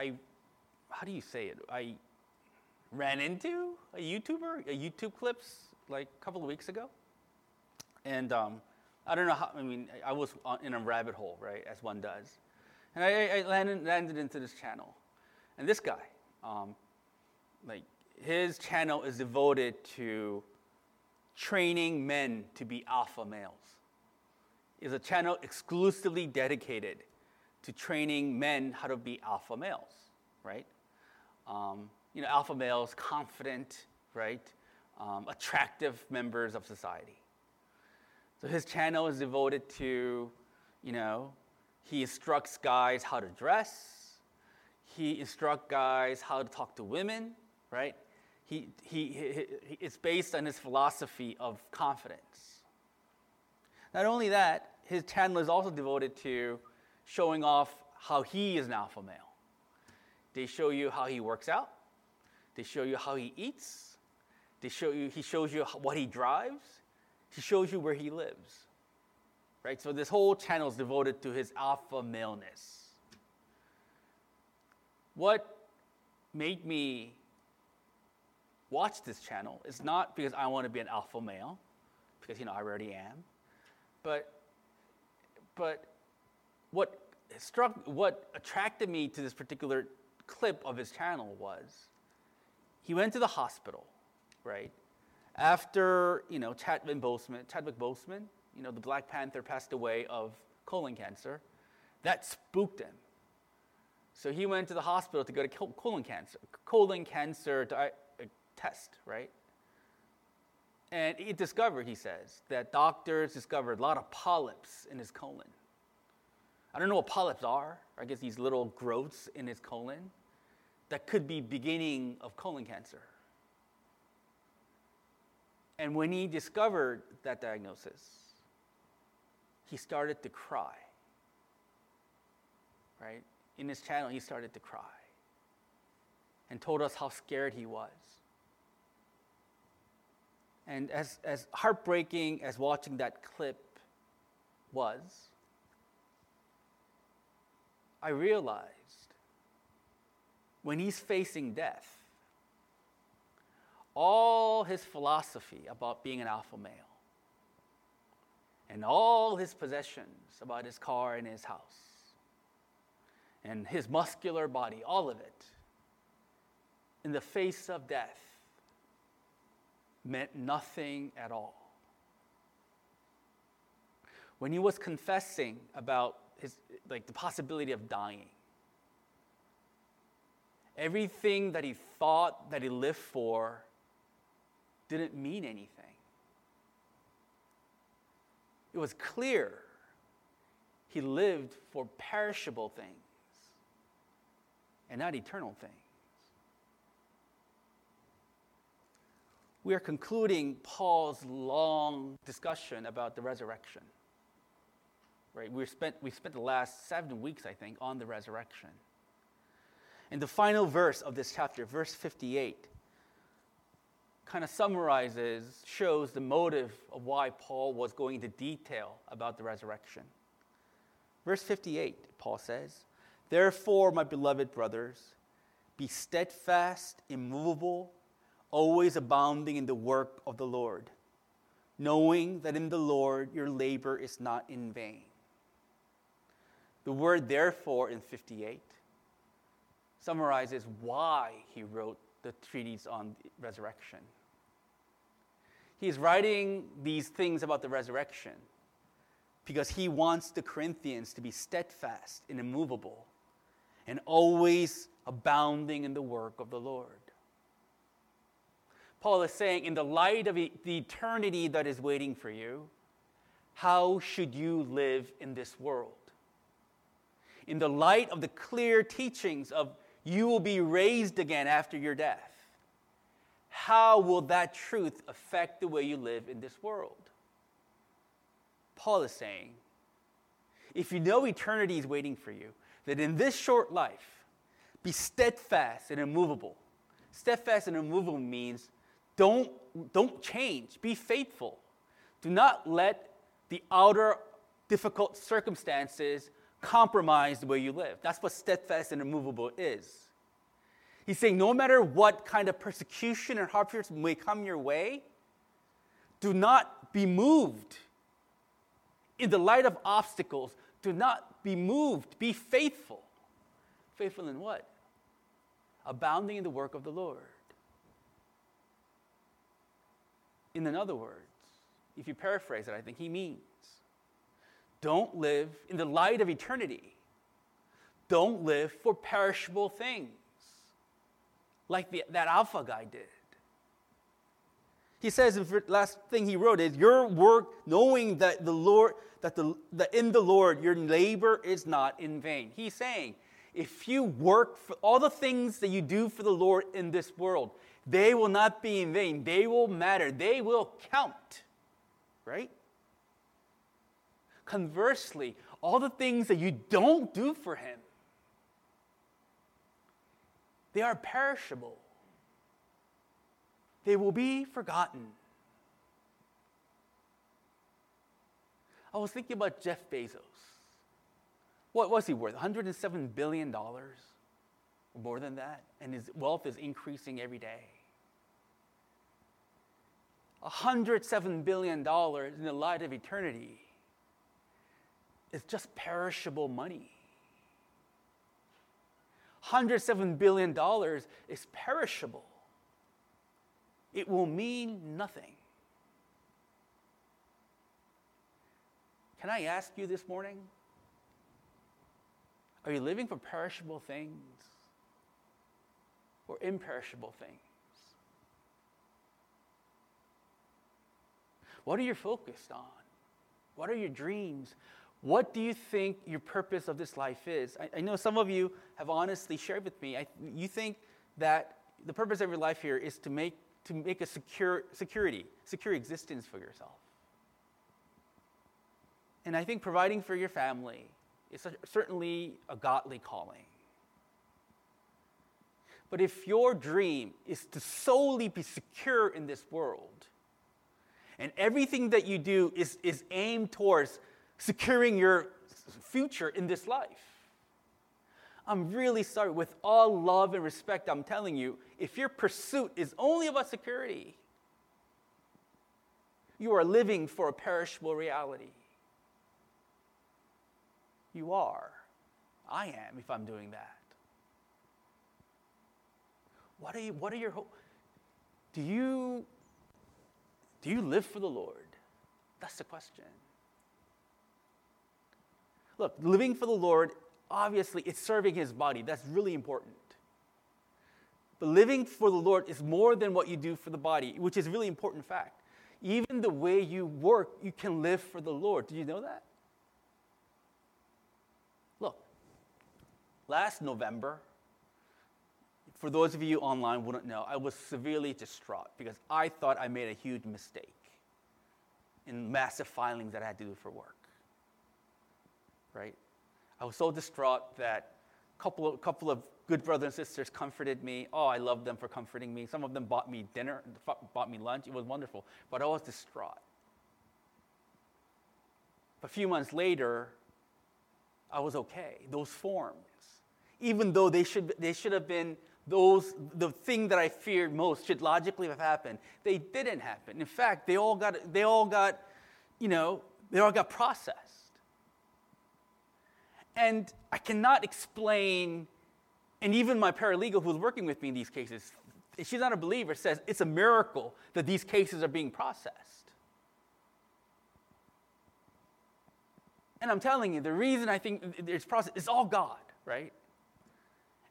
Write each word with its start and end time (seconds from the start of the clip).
I, 0.00 0.12
how 0.88 1.04
do 1.04 1.12
you 1.12 1.20
say 1.20 1.48
it? 1.48 1.58
I 1.70 1.94
ran 2.90 3.20
into 3.20 3.74
a 3.94 4.00
YouTuber, 4.00 4.66
a 4.66 4.74
YouTube 4.74 5.12
clips 5.18 5.68
like 5.90 6.08
a 6.18 6.24
couple 6.24 6.40
of 6.40 6.46
weeks 6.46 6.70
ago, 6.70 6.88
and 8.06 8.32
um, 8.32 8.62
I 9.06 9.14
don't 9.14 9.26
know 9.26 9.34
how. 9.34 9.50
I 9.54 9.62
mean, 9.62 9.88
I 10.04 10.12
was 10.12 10.30
in 10.62 10.72
a 10.72 10.78
rabbit 10.78 11.14
hole, 11.14 11.36
right, 11.38 11.64
as 11.70 11.82
one 11.82 12.00
does, 12.00 12.38
and 12.94 13.04
I, 13.04 13.40
I 13.40 13.42
landed, 13.42 13.84
landed 13.84 14.16
into 14.16 14.40
this 14.40 14.54
channel, 14.54 14.94
and 15.58 15.68
this 15.68 15.80
guy, 15.80 16.00
um, 16.42 16.74
like 17.68 17.82
his 18.22 18.56
channel 18.56 19.02
is 19.02 19.18
devoted 19.18 19.84
to 19.96 20.42
training 21.36 22.06
men 22.06 22.44
to 22.54 22.64
be 22.64 22.84
alpha 22.88 23.26
males. 23.26 23.52
Is 24.80 24.94
a 24.94 24.98
channel 24.98 25.36
exclusively 25.42 26.26
dedicated 26.26 27.02
to 27.62 27.72
training 27.72 28.38
men 28.38 28.72
how 28.72 28.88
to 28.88 28.96
be 28.96 29.20
alpha 29.24 29.56
males, 29.56 29.94
right? 30.44 30.66
Um, 31.46 31.90
you 32.14 32.22
know, 32.22 32.28
alpha 32.28 32.54
males, 32.54 32.94
confident, 32.94 33.86
right? 34.14 34.46
Um, 34.98 35.26
attractive 35.28 36.04
members 36.10 36.54
of 36.54 36.66
society. 36.66 37.20
So 38.40 38.48
his 38.48 38.64
channel 38.64 39.06
is 39.06 39.18
devoted 39.18 39.68
to, 39.76 40.30
you 40.82 40.92
know, 40.92 41.32
he 41.82 42.02
instructs 42.02 42.56
guys 42.56 43.02
how 43.02 43.20
to 43.20 43.26
dress. 43.28 44.18
He 44.84 45.20
instructs 45.20 45.66
guys 45.68 46.22
how 46.22 46.42
to 46.42 46.48
talk 46.48 46.76
to 46.76 46.84
women, 46.84 47.32
right? 47.70 47.94
He, 48.46 48.68
he, 48.82 49.06
he, 49.06 49.46
he, 49.66 49.78
it's 49.80 49.96
based 49.96 50.34
on 50.34 50.46
his 50.46 50.58
philosophy 50.58 51.36
of 51.38 51.62
confidence. 51.70 52.62
Not 53.92 54.06
only 54.06 54.28
that, 54.30 54.70
his 54.84 55.04
channel 55.04 55.38
is 55.38 55.48
also 55.48 55.70
devoted 55.70 56.16
to 56.18 56.58
showing 57.10 57.42
off 57.42 57.74
how 57.98 58.22
he 58.22 58.56
is 58.56 58.66
an 58.66 58.72
alpha 58.72 59.02
male. 59.02 59.16
They 60.32 60.46
show 60.46 60.70
you 60.70 60.90
how 60.90 61.06
he 61.06 61.18
works 61.18 61.48
out. 61.48 61.70
They 62.54 62.62
show 62.62 62.84
you 62.84 62.96
how 62.96 63.16
he 63.16 63.32
eats. 63.36 63.96
They 64.60 64.68
show 64.68 64.92
you, 64.92 65.08
he 65.08 65.22
shows 65.22 65.52
you 65.52 65.64
what 65.82 65.96
he 65.96 66.06
drives. 66.06 66.64
He 67.30 67.40
shows 67.40 67.72
you 67.72 67.80
where 67.80 67.94
he 67.94 68.10
lives. 68.10 68.66
Right? 69.64 69.80
So 69.82 69.92
this 69.92 70.08
whole 70.08 70.36
channel 70.36 70.68
is 70.68 70.76
devoted 70.76 71.20
to 71.22 71.30
his 71.30 71.52
alpha 71.56 72.02
maleness. 72.02 72.90
What 75.16 75.56
made 76.32 76.64
me 76.64 77.12
watch 78.70 79.02
this 79.02 79.18
channel 79.18 79.60
is 79.66 79.82
not 79.82 80.14
because 80.14 80.32
I 80.32 80.46
want 80.46 80.64
to 80.64 80.70
be 80.70 80.78
an 80.78 80.88
alpha 80.88 81.20
male, 81.20 81.58
because 82.20 82.38
you 82.38 82.46
know 82.46 82.52
I 82.52 82.58
already 82.58 82.94
am, 82.94 83.24
but 84.04 84.32
but 85.56 85.84
what 86.70 86.99
struck 87.38 87.86
what 87.86 88.30
attracted 88.34 88.88
me 88.88 89.08
to 89.08 89.20
this 89.20 89.34
particular 89.34 89.86
clip 90.26 90.62
of 90.64 90.76
his 90.76 90.90
channel 90.90 91.36
was 91.38 91.88
he 92.82 92.94
went 92.94 93.12
to 93.12 93.18
the 93.18 93.26
hospital, 93.26 93.86
right? 94.44 94.70
After, 95.36 96.24
you 96.28 96.38
know, 96.38 96.52
Chadwick 96.54 97.00
Boseman, 97.00 97.48
Chadwick 97.50 97.78
Boseman, 97.78 98.22
you 98.56 98.62
know, 98.62 98.70
the 98.70 98.80
Black 98.80 99.08
Panther 99.08 99.42
passed 99.42 99.72
away 99.72 100.06
of 100.06 100.32
colon 100.66 100.94
cancer. 100.94 101.40
That 102.02 102.24
spooked 102.24 102.80
him. 102.80 102.94
So 104.12 104.32
he 104.32 104.44
went 104.46 104.68
to 104.68 104.74
the 104.74 104.80
hospital 104.80 105.24
to 105.24 105.32
go 105.32 105.46
to 105.46 105.48
colon 105.48 106.02
cancer, 106.02 106.38
colon 106.64 107.04
cancer 107.04 107.64
di- 107.64 107.90
uh, 108.20 108.24
test, 108.56 108.98
right? 109.06 109.30
And 110.92 111.16
he 111.18 111.32
discovered, 111.32 111.86
he 111.86 111.94
says, 111.94 112.42
that 112.48 112.72
doctors 112.72 113.32
discovered 113.32 113.78
a 113.78 113.82
lot 113.82 113.96
of 113.96 114.10
polyps 114.10 114.86
in 114.90 114.98
his 114.98 115.10
colon. 115.10 115.46
I 116.74 116.78
don't 116.78 116.88
know 116.88 116.96
what 116.96 117.06
polyps 117.06 117.44
are. 117.44 117.78
I 117.98 118.04
guess 118.04 118.18
these 118.18 118.38
little 118.38 118.66
growths 118.76 119.28
in 119.34 119.46
his 119.46 119.58
colon 119.58 120.10
that 120.88 121.06
could 121.06 121.26
be 121.26 121.40
beginning 121.40 122.16
of 122.20 122.36
colon 122.36 122.64
cancer. 122.64 123.02
And 125.78 125.94
when 125.94 126.12
he 126.12 126.26
discovered 126.26 127.02
that 127.22 127.40
diagnosis, 127.40 128.02
he 129.64 129.76
started 129.76 130.22
to 130.22 130.28
cry. 130.28 130.74
Right? 133.00 133.22
In 133.56 133.68
his 133.68 133.80
channel, 133.80 134.10
he 134.10 134.20
started 134.20 134.52
to 134.54 134.60
cry 134.60 134.80
and 136.50 136.60
told 136.60 136.82
us 136.82 136.94
how 136.94 137.08
scared 137.08 137.54
he 137.54 137.64
was. 137.64 137.90
And 140.66 140.90
as, 140.90 141.18
as 141.24 141.46
heartbreaking 141.52 142.44
as 142.44 142.58
watching 142.58 142.98
that 142.98 143.22
clip 143.22 143.78
was, 144.72 145.29
I 148.02 148.10
realized 148.10 148.70
when 150.62 150.78
he's 150.78 150.98
facing 150.98 151.54
death, 151.54 151.86
all 153.94 154.64
his 154.64 154.84
philosophy 154.84 155.66
about 155.68 156.02
being 156.02 156.20
an 156.20 156.26
alpha 156.26 156.56
male 156.56 156.72
and 158.68 158.84
all 158.84 159.36
his 159.36 159.52
possessions 159.52 160.06
about 160.40 160.64
his 160.64 160.78
car 160.78 161.16
and 161.16 161.26
his 161.26 161.44
house 161.44 161.80
and 163.44 163.66
his 163.66 163.88
muscular 163.88 164.48
body, 164.48 164.82
all 164.86 165.10
of 165.10 165.18
it, 165.20 165.44
in 167.04 167.12
the 167.12 167.20
face 167.20 167.68
of 167.68 167.88
death, 167.88 168.18
meant 170.04 170.34
nothing 170.34 171.10
at 171.16 171.32
all. 171.32 171.54
When 174.38 174.52
he 174.52 174.58
was 174.58 174.78
confessing 174.78 175.58
about 175.74 176.16
his, 176.42 176.56
like 176.88 177.06
the 177.06 177.12
possibility 177.12 177.72
of 177.72 177.88
dying, 177.88 178.26
Everything 180.80 181.52
that 181.52 181.62
he 181.62 181.74
thought 181.98 182.50
that 182.50 182.62
he 182.62 182.70
lived 182.70 182.96
for 182.96 183.62
didn't 184.88 185.14
mean 185.14 185.44
anything. 185.44 185.68
It 188.72 188.78
was 188.78 188.94
clear 188.94 189.58
he 190.88 191.02
lived 191.02 191.54
for 191.70 191.86
perishable 191.98 192.70
things 192.70 192.88
and 194.88 194.98
not 194.98 195.14
eternal 195.14 195.54
things. 195.60 195.74
We 199.62 199.74
are 199.74 199.80
concluding 199.80 200.56
Paul's 200.62 201.22
long 201.26 202.16
discussion 202.24 202.86
about 202.86 203.14
the 203.16 203.20
resurrection. 203.20 203.82
Right? 205.34 205.50
We 205.50 205.64
spent, 205.66 205.96
we 206.00 206.10
spent 206.10 206.34
the 206.34 206.40
last 206.40 206.88
seven 206.88 207.20
weeks, 207.20 207.44
I 207.46 207.52
think, 207.52 207.76
on 207.80 207.98
the 207.98 208.06
resurrection. 208.06 208.70
And 210.10 210.20
the 210.20 210.26
final 210.26 210.66
verse 210.66 211.02
of 211.02 211.14
this 211.14 211.32
chapter, 211.34 211.64
verse 211.64 211.94
58, 211.94 212.66
kind 214.26 214.42
of 214.42 214.50
summarizes, 214.50 215.62
shows 215.64 216.10
the 216.10 216.20
motive 216.20 216.72
of 216.92 217.04
why 217.04 217.30
Paul 217.30 217.74
was 217.74 217.92
going 217.92 218.16
into 218.16 218.28
detail 218.28 218.96
about 219.08 219.36
the 219.36 219.44
resurrection. 219.44 220.02
Verse 221.24 221.42
58, 221.42 222.18
Paul 222.18 222.38
says, 222.38 222.84
Therefore, 223.28 223.92
my 223.92 224.02
beloved 224.02 224.50
brothers, 224.50 225.00
be 225.76 225.86
steadfast, 225.86 227.02
immovable, 227.08 227.92
always 228.50 228.96
abounding 228.96 229.56
in 229.56 229.66
the 229.66 229.74
work 229.74 230.20
of 230.26 230.36
the 230.36 230.46
Lord, 230.46 230.90
knowing 231.78 232.40
that 232.40 232.56
in 232.56 232.68
the 232.68 232.78
Lord 232.78 233.32
your 233.32 233.48
labor 233.48 233.96
is 233.96 234.20
not 234.20 234.44
in 234.48 234.72
vain. 234.72 235.02
The 236.84 236.92
word 236.92 237.28
therefore 237.28 237.90
in 237.90 238.00
58 238.00 238.60
summarizes 240.00 240.66
why 240.80 241.32
he 241.54 241.62
wrote 241.62 241.98
the 242.22 242.32
treatise 242.50 242.86
on 242.86 243.14
resurrection. 243.40 243.98
He's 245.78 245.98
writing 245.98 246.64
these 246.82 247.08
things 247.08 247.42
about 247.42 247.62
the 247.62 247.68
resurrection 247.68 248.32
because 249.44 249.70
he 249.70 249.88
wants 249.88 250.30
the 250.30 250.42
Corinthians 250.42 251.12
to 251.14 251.20
be 251.20 251.30
steadfast 251.30 252.22
and 252.28 252.38
immovable 252.38 253.06
and 253.86 253.98
always 254.04 254.88
abounding 255.06 255.84
in 255.84 255.94
the 255.94 256.02
work 256.02 256.34
of 256.38 256.50
the 256.50 256.60
Lord. 256.60 256.86
Paul 259.00 259.22
is 259.22 259.32
saying, 259.32 259.64
in 259.64 259.72
the 259.72 259.82
light 259.82 260.26
of 260.26 260.34
the 260.34 260.50
eternity 260.66 261.48
that 261.48 261.66
is 261.66 261.80
waiting 261.80 262.14
for 262.14 262.30
you, 262.30 262.68
how 263.54 263.98
should 263.98 264.34
you 264.34 264.66
live 264.70 265.10
in 265.20 265.34
this 265.34 265.58
world? 265.58 265.92
In 267.50 267.58
the 267.58 267.68
light 267.68 268.08
of 268.10 268.20
the 268.20 268.28
clear 268.28 268.84
teachings 268.84 269.50
of 269.50 269.74
you 270.04 270.28
will 270.28 270.38
be 270.38 270.60
raised 270.60 271.18
again 271.18 271.48
after 271.48 271.76
your 271.76 271.96
death. 271.96 272.46
How 273.48 273.98
will 273.98 274.20
that 274.22 274.54
truth 274.54 275.02
affect 275.08 275.60
the 275.60 275.66
way 275.66 275.82
you 275.82 275.96
live 275.96 276.28
in 276.28 276.40
this 276.40 276.62
world? 276.62 276.94
Paul 278.76 279.02
is 279.02 279.10
saying, 279.10 279.50
if 280.76 280.92
you 280.92 281.00
know 281.00 281.26
eternity 281.26 281.76
is 281.76 281.88
waiting 281.88 282.14
for 282.14 282.30
you, 282.30 282.50
that 282.86 283.00
in 283.00 283.16
this 283.16 283.36
short 283.36 283.72
life, 283.72 284.24
be 284.84 284.92
steadfast 284.92 285.90
and 285.90 286.00
immovable. 286.00 286.54
Steadfast 287.10 287.66
and 287.66 287.76
immovable 287.76 288.20
means 288.20 288.68
don't, 289.16 289.50
don't 289.92 290.22
change, 290.22 290.80
be 290.80 290.94
faithful. 290.94 291.58
Do 292.22 292.30
not 292.30 292.70
let 292.70 293.10
the 293.48 293.60
outer 293.72 294.18
difficult 294.68 295.16
circumstances 295.16 296.30
compromise 296.60 297.40
the 297.40 297.46
way 297.46 297.58
you 297.58 297.72
live. 297.72 297.98
That's 298.02 298.22
what 298.22 298.32
steadfast 298.32 298.92
and 298.92 299.00
immovable 299.00 299.50
is. 299.56 300.08
He's 301.06 301.18
saying 301.18 301.36
no 301.36 301.52
matter 301.54 301.82
what 301.82 302.24
kind 302.24 302.48
of 302.48 302.60
persecution 302.60 303.38
and 303.38 303.48
hardships 303.48 303.90
may 303.90 304.14
come 304.14 304.44
your 304.44 304.58
way, 304.58 305.02
do 306.20 306.32
not 306.34 306.92
be 306.92 307.06
moved. 307.06 307.78
In 309.18 309.30
the 309.30 309.38
light 309.38 309.66
of 309.66 309.76
obstacles, 309.84 310.52
do 310.82 310.92
not 310.92 311.42
be 311.42 311.56
moved. 311.56 312.18
Be 312.18 312.32
faithful. 312.32 313.02
Faithful 313.96 314.28
in 314.28 314.40
what? 314.40 314.66
Abounding 315.86 316.36
in 316.36 316.44
the 316.44 316.50
work 316.50 316.74
of 316.74 316.84
the 316.84 316.90
Lord. 316.90 317.18
In 320.54 320.74
other 320.74 320.94
words, 320.94 321.16
if 321.96 322.08
you 322.08 322.14
paraphrase 322.14 322.68
it, 322.68 322.74
I 322.74 322.80
think 322.80 322.98
he 322.98 323.08
means 323.08 323.40
don't 324.80 325.14
live 325.16 325.48
in 325.68 325.76
the 325.76 325.84
light 325.84 326.20
of 326.20 326.28
eternity. 326.28 326.94
Don't 328.08 328.42
live 328.42 328.72
for 328.82 328.94
perishable 328.94 329.68
things 329.68 330.10
like 331.68 331.90
the, 331.90 332.04
that 332.10 332.26
Alpha 332.26 332.64
guy 332.66 332.84
did. 332.90 333.06
He 335.00 335.08
says 335.08 335.36
the 335.36 335.62
last 335.68 335.98
thing 336.10 336.26
he 336.26 336.36
wrote 336.36 336.60
is 336.60 336.76
your 336.76 337.06
work 337.06 337.48
knowing 337.66 338.18
that 338.18 338.44
the 338.44 338.52
Lord 338.52 338.94
that 339.22 339.34
the 339.34 339.54
that 339.72 339.94
in 339.94 340.12
the 340.12 340.20
Lord 340.20 340.62
your 340.62 340.76
labor 340.76 341.40
is 341.42 341.66
not 341.66 341.98
in 341.98 342.20
vain. 342.20 342.50
He's 342.54 342.74
saying 342.74 343.14
if 343.54 343.88
you 343.88 344.02
work 344.02 344.58
for 344.58 344.76
all 344.82 344.98
the 344.98 345.10
things 345.10 345.58
that 345.60 345.68
you 345.68 345.80
do 345.80 346.08
for 346.08 346.22
the 346.22 346.30
Lord 346.30 346.64
in 346.74 346.90
this 346.90 347.16
world, 347.16 347.50
they 347.86 348.12
will 348.14 348.28
not 348.28 348.62
be 348.62 348.82
in 348.82 348.92
vain. 348.92 349.24
They 349.24 349.46
will 349.46 349.68
matter. 349.68 350.12
They 350.12 350.40
will 350.40 350.70
count. 350.90 351.42
Right? 352.24 352.50
Conversely, 354.50 355.36
all 355.60 355.78
the 355.78 355.90
things 355.90 356.26
that 356.26 356.38
you 356.38 356.50
don't 356.50 357.14
do 357.14 357.34
for 357.34 357.54
him, 357.54 357.78
they 360.72 360.82
are 360.82 360.96
perishable. 360.96 361.76
They 363.84 363.94
will 363.94 364.10
be 364.10 364.44
forgotten. 364.44 365.06
I 368.92 368.98
was 368.98 369.12
thinking 369.12 369.34
about 369.34 369.62
Jeff 369.62 369.88
Bezos. 369.88 370.16
What 371.70 371.88
was 371.88 372.08
he 372.08 372.12
worth? 372.12 372.34
$107 372.34 373.14
billion? 373.14 373.54
More 375.00 375.20
than 375.20 375.36
that? 375.36 375.62
And 375.80 375.94
his 375.94 376.10
wealth 376.12 376.44
is 376.44 376.56
increasing 376.56 377.20
every 377.20 377.38
day. 377.38 377.68
$107 380.44 381.44
billion 381.44 381.78
in 381.78 382.44
the 382.44 382.52
light 382.52 382.82
of 382.82 382.92
eternity 382.92 383.60
is 385.32 385.42
just 385.44 385.74
perishable 385.74 386.48
money. 386.48 386.90
$107 389.44 390.18
billion 390.18 390.56
is 391.28 391.46
perishable. 391.52 392.24
It 393.94 394.08
will 394.08 394.26
mean 394.26 394.96
nothing. 394.96 395.32
Can 399.20 399.30
I 399.30 399.42
ask 399.42 399.72
you 399.76 399.86
this 399.86 400.06
morning? 400.08 400.36
Are 402.64 402.72
you 402.72 402.80
living 402.80 403.06
for 403.06 403.16
perishable 403.16 403.80
things 403.80 404.14
or 406.28 406.36
imperishable 406.40 407.14
things? 407.18 407.40
What 411.64 411.78
are 411.78 411.82
you 411.82 411.94
focused 411.94 412.50
on? 412.52 412.64
What 413.56 413.68
are 413.68 413.74
your 413.74 413.88
dreams? 413.88 414.54
What 415.02 415.32
do 415.32 415.40
you 415.40 415.54
think 415.54 415.98
your 416.06 416.20
purpose 416.20 416.68
of 416.68 416.76
this 416.76 416.96
life 416.96 417.26
is? 417.26 417.56
I, 417.58 417.78
I 417.78 417.80
know 417.80 417.96
some 417.96 418.18
of 418.18 418.28
you 418.28 418.52
have 418.76 418.90
honestly 418.90 419.36
shared 419.36 419.64
with 419.64 419.80
me. 419.80 419.96
I, 419.96 420.06
you 420.22 420.46
think 420.46 420.76
that 421.16 421.56
the 421.86 421.92
purpose 421.92 422.20
of 422.20 422.28
your 422.28 422.38
life 422.38 422.60
here 422.60 422.76
is 422.76 422.98
to 422.98 423.10
make, 423.10 423.34
to 423.64 423.74
make 423.74 424.02
a 424.02 424.06
secure 424.06 424.64
security, 424.72 425.24
secure 425.44 425.72
existence 425.72 426.26
for 426.26 426.38
yourself. 426.38 426.72
And 429.24 429.36
I 429.36 429.44
think 429.44 429.62
providing 429.62 430.02
for 430.02 430.14
your 430.14 430.28
family 430.28 430.86
is 431.30 431.46
certainly 431.64 432.34
a 432.48 432.56
godly 432.56 432.98
calling. 432.98 433.44
But 435.90 436.00
if 436.00 436.26
your 436.26 436.54
dream 436.54 437.12
is 437.26 437.46
to 437.52 437.60
solely 437.60 438.28
be 438.28 438.42
secure 438.42 439.08
in 439.08 439.26
this 439.26 439.44
world, 439.50 440.06
and 441.18 441.32
everything 441.36 441.90
that 441.90 442.06
you 442.06 442.18
do 442.18 442.52
is, 442.54 442.78
is 442.82 443.04
aimed 443.10 443.52
towards 443.52 443.98
securing 444.40 444.96
your 444.96 445.28
future 445.84 446.30
in 446.30 446.46
this 446.46 446.66
life, 446.66 446.88
I'm 448.46 448.72
really 448.72 449.04
sorry. 449.04 449.30
With 449.30 449.54
all 449.62 450.02
love 450.02 450.34
and 450.34 450.42
respect, 450.42 450.88
I'm 450.88 451.04
telling 451.04 451.36
you, 451.36 451.58
if 451.78 451.96
your 451.96 452.08
pursuit 452.08 452.72
is 452.74 452.94
only 452.98 453.28
about 453.28 453.48
security, 453.48 454.16
you 456.38 456.52
are 456.54 456.64
living 456.64 457.06
for 457.06 457.28
a 457.28 457.32
perishable 457.32 457.94
reality. 457.94 458.50
You 461.12 461.32
are. 461.32 461.70
I 462.50 462.66
am 462.66 462.98
if 462.98 463.10
I'm 463.10 463.24
doing 463.24 463.50
that. 463.50 463.76
What 466.58 466.74
are, 466.74 466.80
you, 466.80 466.92
what 466.94 467.12
are 467.12 467.16
your 467.16 467.30
hopes? 467.30 467.58
Do 468.52 468.62
you, 468.62 469.24
do 470.62 470.70
you 470.70 470.80
live 470.80 471.06
for 471.06 471.20
the 471.20 471.28
Lord? 471.28 471.56
That's 472.40 472.56
the 472.56 472.64
question. 472.64 473.04
Look, 475.80 475.94
living 476.02 476.34
for 476.34 476.44
the 476.44 476.52
Lord, 476.52 476.90
obviously, 477.30 477.80
it's 477.86 477.98
serving 477.98 478.34
his 478.34 478.52
body. 478.52 478.82
That's 478.82 479.02
really 479.06 479.32
important. 479.32 479.72
But 481.38 481.48
living 481.48 481.86
for 481.86 482.10
the 482.10 482.18
Lord 482.18 482.50
is 482.50 482.62
more 482.62 482.94
than 482.94 483.14
what 483.14 483.28
you 483.28 483.36
do 483.38 483.56
for 483.56 483.70
the 483.70 483.78
body, 483.78 484.14
which 484.18 484.36
is 484.36 484.46
a 484.46 484.50
really 484.50 484.66
important 484.66 485.06
fact. 485.08 485.40
Even 485.80 486.20
the 486.20 486.28
way 486.28 486.60
you 486.60 486.84
work, 486.84 487.30
you 487.42 487.50
can 487.50 487.80
live 487.80 488.02
for 488.02 488.20
the 488.20 488.30
Lord. 488.30 488.66
Do 488.66 488.74
you 488.74 488.84
know 488.84 489.00
that? 489.00 489.22
Look, 491.80 491.96
last 493.26 493.62
November, 493.62 494.20
for 495.78 495.88
those 495.88 496.14
of 496.14 496.22
you 496.22 496.40
online 496.40 496.84
wouldn't 496.84 497.06
know, 497.06 497.24
I 497.26 497.38
was 497.38 497.54
severely 497.54 498.12
distraught 498.12 498.68
because 498.76 498.96
I 499.08 499.30
thought 499.30 499.58
I 499.58 499.68
made 499.68 499.88
a 499.88 499.94
huge 499.94 500.26
mistake 500.26 500.74
in 502.06 502.30
massive 502.30 502.68
filings 502.68 503.14
that 503.14 503.22
I 503.22 503.28
had 503.28 503.38
to 503.38 503.44
do 503.44 503.56
for 503.62 503.70
work. 503.70 503.96
Right? 505.74 505.94
I 506.60 506.64
was 506.64 506.76
so 506.76 506.90
distraught 506.90 507.56
that 507.58 507.92
a 508.38 508.42
couple 508.42 508.66
of, 508.66 508.80
couple 508.80 509.10
of 509.10 509.22
good 509.46 509.64
brothers 509.64 509.98
and 509.98 510.06
sisters 510.06 510.30
comforted 510.30 510.84
me. 510.84 511.08
Oh, 511.12 511.26
I 511.26 511.38
love 511.38 511.64
them 511.64 511.76
for 511.76 511.88
comforting 511.88 512.34
me. 512.34 512.46
Some 512.46 512.64
of 512.64 512.74
them 512.74 512.84
bought 512.84 513.10
me 513.10 513.26
dinner, 513.34 513.62
bought 514.14 514.30
me 514.30 514.38
lunch. 514.38 514.66
It 514.66 514.72
was 514.72 514.84
wonderful. 514.84 515.24
But 515.50 515.62
I 515.62 515.66
was 515.66 515.82
distraught. 515.82 516.38
A 519.02 519.08
few 519.08 519.28
months 519.28 519.52
later, 519.52 520.08
I 521.32 521.40
was 521.40 521.56
okay. 521.56 521.98
Those 522.10 522.28
forms 522.28 522.76
even 523.60 523.92
though 523.92 524.08
they 524.08 524.24
should, 524.24 524.54
they 524.58 524.72
should 524.72 524.92
have 524.92 525.06
been 525.06 525.36
those, 525.66 526.14
the 526.34 526.50
thing 526.50 526.88
that 526.88 526.98
I 526.98 527.08
feared 527.08 527.54
most 527.54 527.86
should 527.86 528.00
logically 528.00 528.48
have 528.48 528.58
happened. 528.58 528.98
They 529.22 529.38
didn't 529.38 529.80
happen. 529.80 530.20
In 530.20 530.26
fact, 530.26 530.66
they 530.66 530.76
all 530.76 530.96
got, 530.96 531.32
they 531.32 531.42
all 531.42 531.66
got, 531.66 532.00
you 532.58 532.68
know, 532.68 533.02
they 533.30 533.38
all 533.38 533.52
got 533.52 533.70
processed. 533.70 534.39
And 536.60 536.92
I 537.10 537.16
cannot 537.16 537.64
explain, 537.64 538.66
and 539.40 539.54
even 539.54 539.78
my 539.78 539.92
paralegal 539.92 540.42
who's 540.42 540.56
working 540.56 540.84
with 540.84 541.00
me 541.00 541.08
in 541.08 541.14
these 541.14 541.30
cases, 541.30 541.72
she's 542.22 542.38
not 542.38 542.52
a 542.52 542.56
believer, 542.56 542.94
says 542.94 543.18
it's 543.26 543.40
a 543.40 543.46
miracle 543.46 544.14
that 544.34 544.46
these 544.46 544.62
cases 544.62 545.02
are 545.02 545.08
being 545.08 545.30
processed. 545.30 546.10
And 549.80 549.90
I'm 549.90 550.00
telling 550.00 550.34
you, 550.34 550.42
the 550.42 550.52
reason 550.52 550.90
I 550.90 550.98
think 550.98 551.22
process 551.66 551.92
is 551.94 552.08
all 552.08 552.26
God, 552.26 552.58
right? 552.84 553.10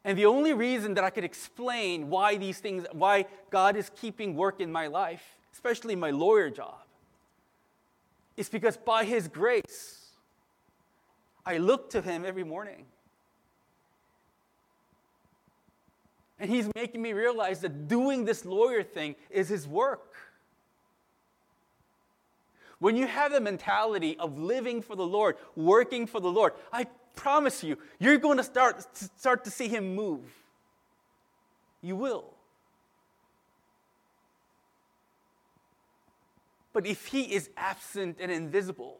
And 0.05 0.15
the 0.15 0.27
only 0.27 0.53
reason 0.53 0.93
that 0.93 1.03
I 1.03 1.09
could 1.09 1.23
explain 1.23 2.11
why 2.11 2.37
these 2.37 2.59
things, 2.59 2.85
why 2.91 3.25
God 3.49 3.75
is 3.75 3.89
keeping 3.99 4.35
work 4.35 4.61
in 4.61 4.71
my 4.71 4.85
life, 4.85 5.23
especially 5.51 5.95
my 5.95 6.11
lawyer 6.11 6.51
job, 6.51 6.83
is 8.37 8.49
because 8.49 8.77
by 8.77 9.03
His 9.03 9.27
grace, 9.27 9.98
I 11.45 11.57
look 11.57 11.89
to 11.91 12.01
Him 12.01 12.25
every 12.25 12.43
morning. 12.43 12.85
And 16.39 16.49
He's 16.49 16.69
making 16.75 17.01
me 17.01 17.13
realize 17.13 17.59
that 17.61 17.87
doing 17.87 18.25
this 18.25 18.45
lawyer 18.45 18.83
thing 18.83 19.15
is 19.29 19.49
His 19.49 19.67
work. 19.67 20.15
When 22.79 22.95
you 22.95 23.07
have 23.07 23.31
the 23.33 23.41
mentality 23.41 24.17
of 24.17 24.39
living 24.39 24.81
for 24.81 24.95
the 24.95 25.05
Lord, 25.05 25.35
working 25.55 26.07
for 26.07 26.21
the 26.21 26.31
Lord, 26.31 26.53
I 26.71 26.87
promise 27.15 27.61
you, 27.63 27.77
you're 27.99 28.17
going 28.17 28.37
to 28.37 28.43
start, 28.43 28.85
start 28.95 29.43
to 29.43 29.51
see 29.51 29.67
him 29.67 29.95
move. 29.95 30.21
You 31.81 31.97
will. 31.97 32.33
But 36.71 36.85
if 36.85 37.07
he 37.07 37.23
is 37.23 37.49
absent 37.57 38.17
and 38.21 38.31
invisible, 38.31 38.99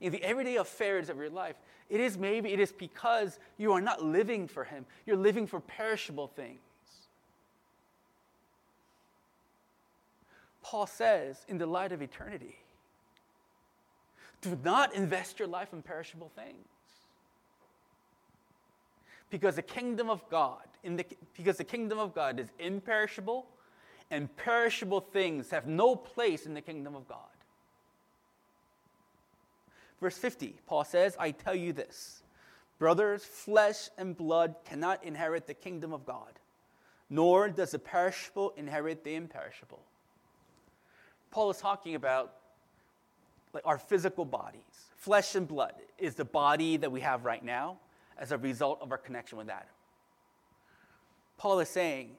in 0.00 0.12
the 0.12 0.22
everyday 0.22 0.56
affairs 0.56 1.08
of 1.08 1.16
your 1.16 1.30
life, 1.30 1.56
it 1.88 2.00
is 2.00 2.18
maybe 2.18 2.52
it 2.52 2.60
is 2.60 2.72
because 2.72 3.38
you 3.56 3.72
are 3.72 3.80
not 3.80 4.02
living 4.02 4.46
for 4.46 4.64
Him. 4.64 4.84
You're 5.06 5.16
living 5.16 5.46
for 5.46 5.60
perishable 5.60 6.28
things. 6.28 6.60
Paul 10.62 10.86
says, 10.86 11.44
in 11.48 11.56
the 11.56 11.66
light 11.66 11.92
of 11.92 12.02
eternity, 12.02 12.56
do 14.42 14.58
not 14.62 14.94
invest 14.94 15.38
your 15.38 15.48
life 15.48 15.72
in 15.72 15.82
perishable 15.82 16.30
things. 16.36 16.66
Because 19.30 19.56
the 19.56 19.62
kingdom 19.62 20.08
of 20.10 20.28
God, 20.30 20.62
the, 20.84 21.04
because 21.36 21.56
the 21.56 21.64
kingdom 21.64 21.98
of 21.98 22.14
God 22.14 22.38
is 22.38 22.48
imperishable, 22.58 23.46
and 24.10 24.34
perishable 24.36 25.00
things 25.00 25.50
have 25.50 25.66
no 25.66 25.94
place 25.94 26.46
in 26.46 26.54
the 26.54 26.60
kingdom 26.60 26.94
of 26.94 27.06
God. 27.08 27.18
Verse 30.00 30.16
50, 30.16 30.56
Paul 30.66 30.84
says, 30.84 31.16
I 31.18 31.30
tell 31.32 31.54
you 31.54 31.72
this 31.72 32.22
brothers, 32.78 33.24
flesh 33.24 33.88
and 33.98 34.16
blood 34.16 34.54
cannot 34.64 35.02
inherit 35.02 35.46
the 35.46 35.54
kingdom 35.54 35.92
of 35.92 36.06
God, 36.06 36.38
nor 37.10 37.48
does 37.48 37.72
the 37.72 37.78
perishable 37.78 38.54
inherit 38.56 39.02
the 39.02 39.14
imperishable. 39.14 39.80
Paul 41.30 41.50
is 41.50 41.58
talking 41.58 41.94
about 41.96 42.34
like 43.52 43.66
our 43.66 43.78
physical 43.78 44.24
bodies. 44.24 44.62
Flesh 44.96 45.34
and 45.34 45.48
blood 45.48 45.74
is 45.98 46.14
the 46.14 46.24
body 46.24 46.76
that 46.76 46.90
we 46.90 47.00
have 47.00 47.24
right 47.24 47.44
now 47.44 47.78
as 48.18 48.32
a 48.32 48.38
result 48.38 48.80
of 48.82 48.92
our 48.92 48.98
connection 48.98 49.38
with 49.38 49.48
Adam. 49.48 49.68
Paul 51.38 51.60
is 51.60 51.68
saying, 51.68 52.10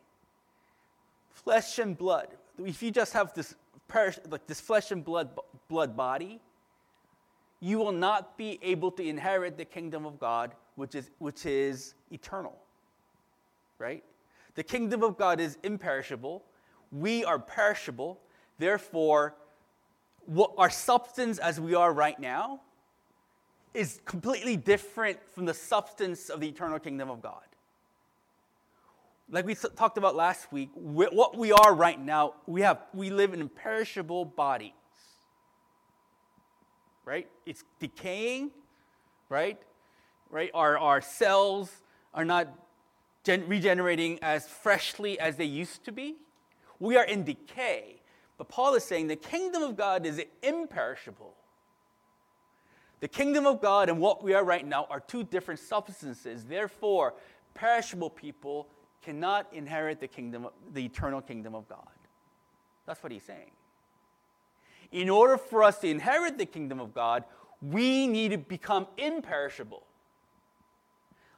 flesh 1.32 1.80
and 1.80 1.98
blood. 1.98 2.28
If 2.58 2.82
you 2.82 2.92
just 2.92 3.14
have 3.14 3.34
this, 3.34 3.56
perish, 3.88 4.18
like 4.30 4.48
this 4.48 4.62
flesh 4.62 4.92
and 4.92 5.04
blood, 5.04 5.30
blood 5.68 5.96
body, 5.96 6.40
you 7.60 7.78
will 7.78 7.92
not 7.92 8.38
be 8.38 8.60
able 8.62 8.92
to 8.92 9.04
inherit 9.04 9.58
the 9.58 9.66
kingdom 9.66 10.06
of 10.06 10.20
God, 10.20 10.54
which 10.76 10.96
is, 10.96 11.10
which 11.20 11.46
is 11.46 11.94
eternal. 12.12 12.58
Right? 13.78 14.04
The 14.56 14.64
kingdom 14.64 15.04
of 15.04 15.18
God 15.18 15.40
is 15.40 15.58
imperishable. 15.64 16.44
We 16.92 17.24
are 17.24 17.40
perishable. 17.40 18.20
Therefore, 18.58 19.36
what 20.26 20.52
our 20.58 20.70
substance 20.70 21.38
as 21.38 21.60
we 21.60 21.76
are 21.76 21.94
right 21.94 22.20
now 22.20 22.62
is 23.74 24.02
completely 24.06 24.58
different 24.58 25.20
from 25.34 25.46
the 25.46 25.54
substance 25.54 26.30
of 26.30 26.40
the 26.40 26.48
eternal 26.48 26.80
kingdom 26.80 27.10
of 27.10 27.22
God. 27.22 27.44
Like 29.32 29.46
we 29.46 29.54
talked 29.54 29.98
about 29.98 30.16
last 30.16 30.52
week, 30.52 30.70
what 30.74 31.38
we 31.38 31.52
are 31.52 31.74
right 31.74 32.00
now, 32.00 32.34
we 32.48 32.62
have 32.62 32.80
we 32.94 33.12
live 33.12 33.34
in 33.34 33.42
imperishable 33.42 34.26
bodies. 34.26 34.74
Right? 37.10 37.28
It's 37.48 37.64
decaying, 37.80 38.52
right? 39.30 39.60
Right? 40.30 40.52
Our, 40.54 40.78
our 40.78 41.02
cells 41.02 41.72
are 42.14 42.24
not 42.24 42.50
gen- 43.24 43.48
regenerating 43.48 44.20
as 44.22 44.48
freshly 44.48 45.20
as 45.20 45.36
they 45.36 45.46
used 45.46 45.84
to 45.86 45.92
be. 45.92 46.18
We 46.78 46.98
are 46.98 47.04
in 47.04 47.24
decay. 47.24 47.96
But 48.38 48.48
Paul 48.48 48.76
is 48.76 48.84
saying 48.84 49.08
the 49.08 49.16
kingdom 49.16 49.64
of 49.64 49.76
God 49.76 50.06
is 50.06 50.22
imperishable. 50.44 51.34
The 53.00 53.08
kingdom 53.08 53.48
of 53.48 53.60
God 53.60 53.90
and 53.90 54.00
what 54.00 54.24
we 54.24 54.36
are 54.36 54.44
right 54.44 54.66
now 54.66 54.86
are 54.92 55.00
two 55.00 55.24
different 55.24 55.60
substances. 55.60 56.46
Therefore, 56.46 57.16
perishable 57.56 58.12
people 58.12 58.68
cannot 59.02 59.48
inherit 59.52 60.00
the 60.00 60.08
kingdom, 60.08 60.48
the 60.74 60.86
eternal 60.86 61.22
kingdom 61.22 61.56
of 61.56 61.68
God. 61.68 61.88
That's 62.86 63.02
what 63.02 63.12
he's 63.12 63.24
saying. 63.24 63.50
In 64.92 65.10
order 65.10 65.38
for 65.38 65.64
us 65.64 65.80
to 65.80 65.88
inherit 65.88 66.38
the 66.38 66.46
kingdom 66.46 66.80
of 66.80 66.94
God, 66.94 67.24
we 67.62 68.08
need 68.08 68.32
to 68.32 68.38
become 68.38 68.88
imperishable. 68.98 69.84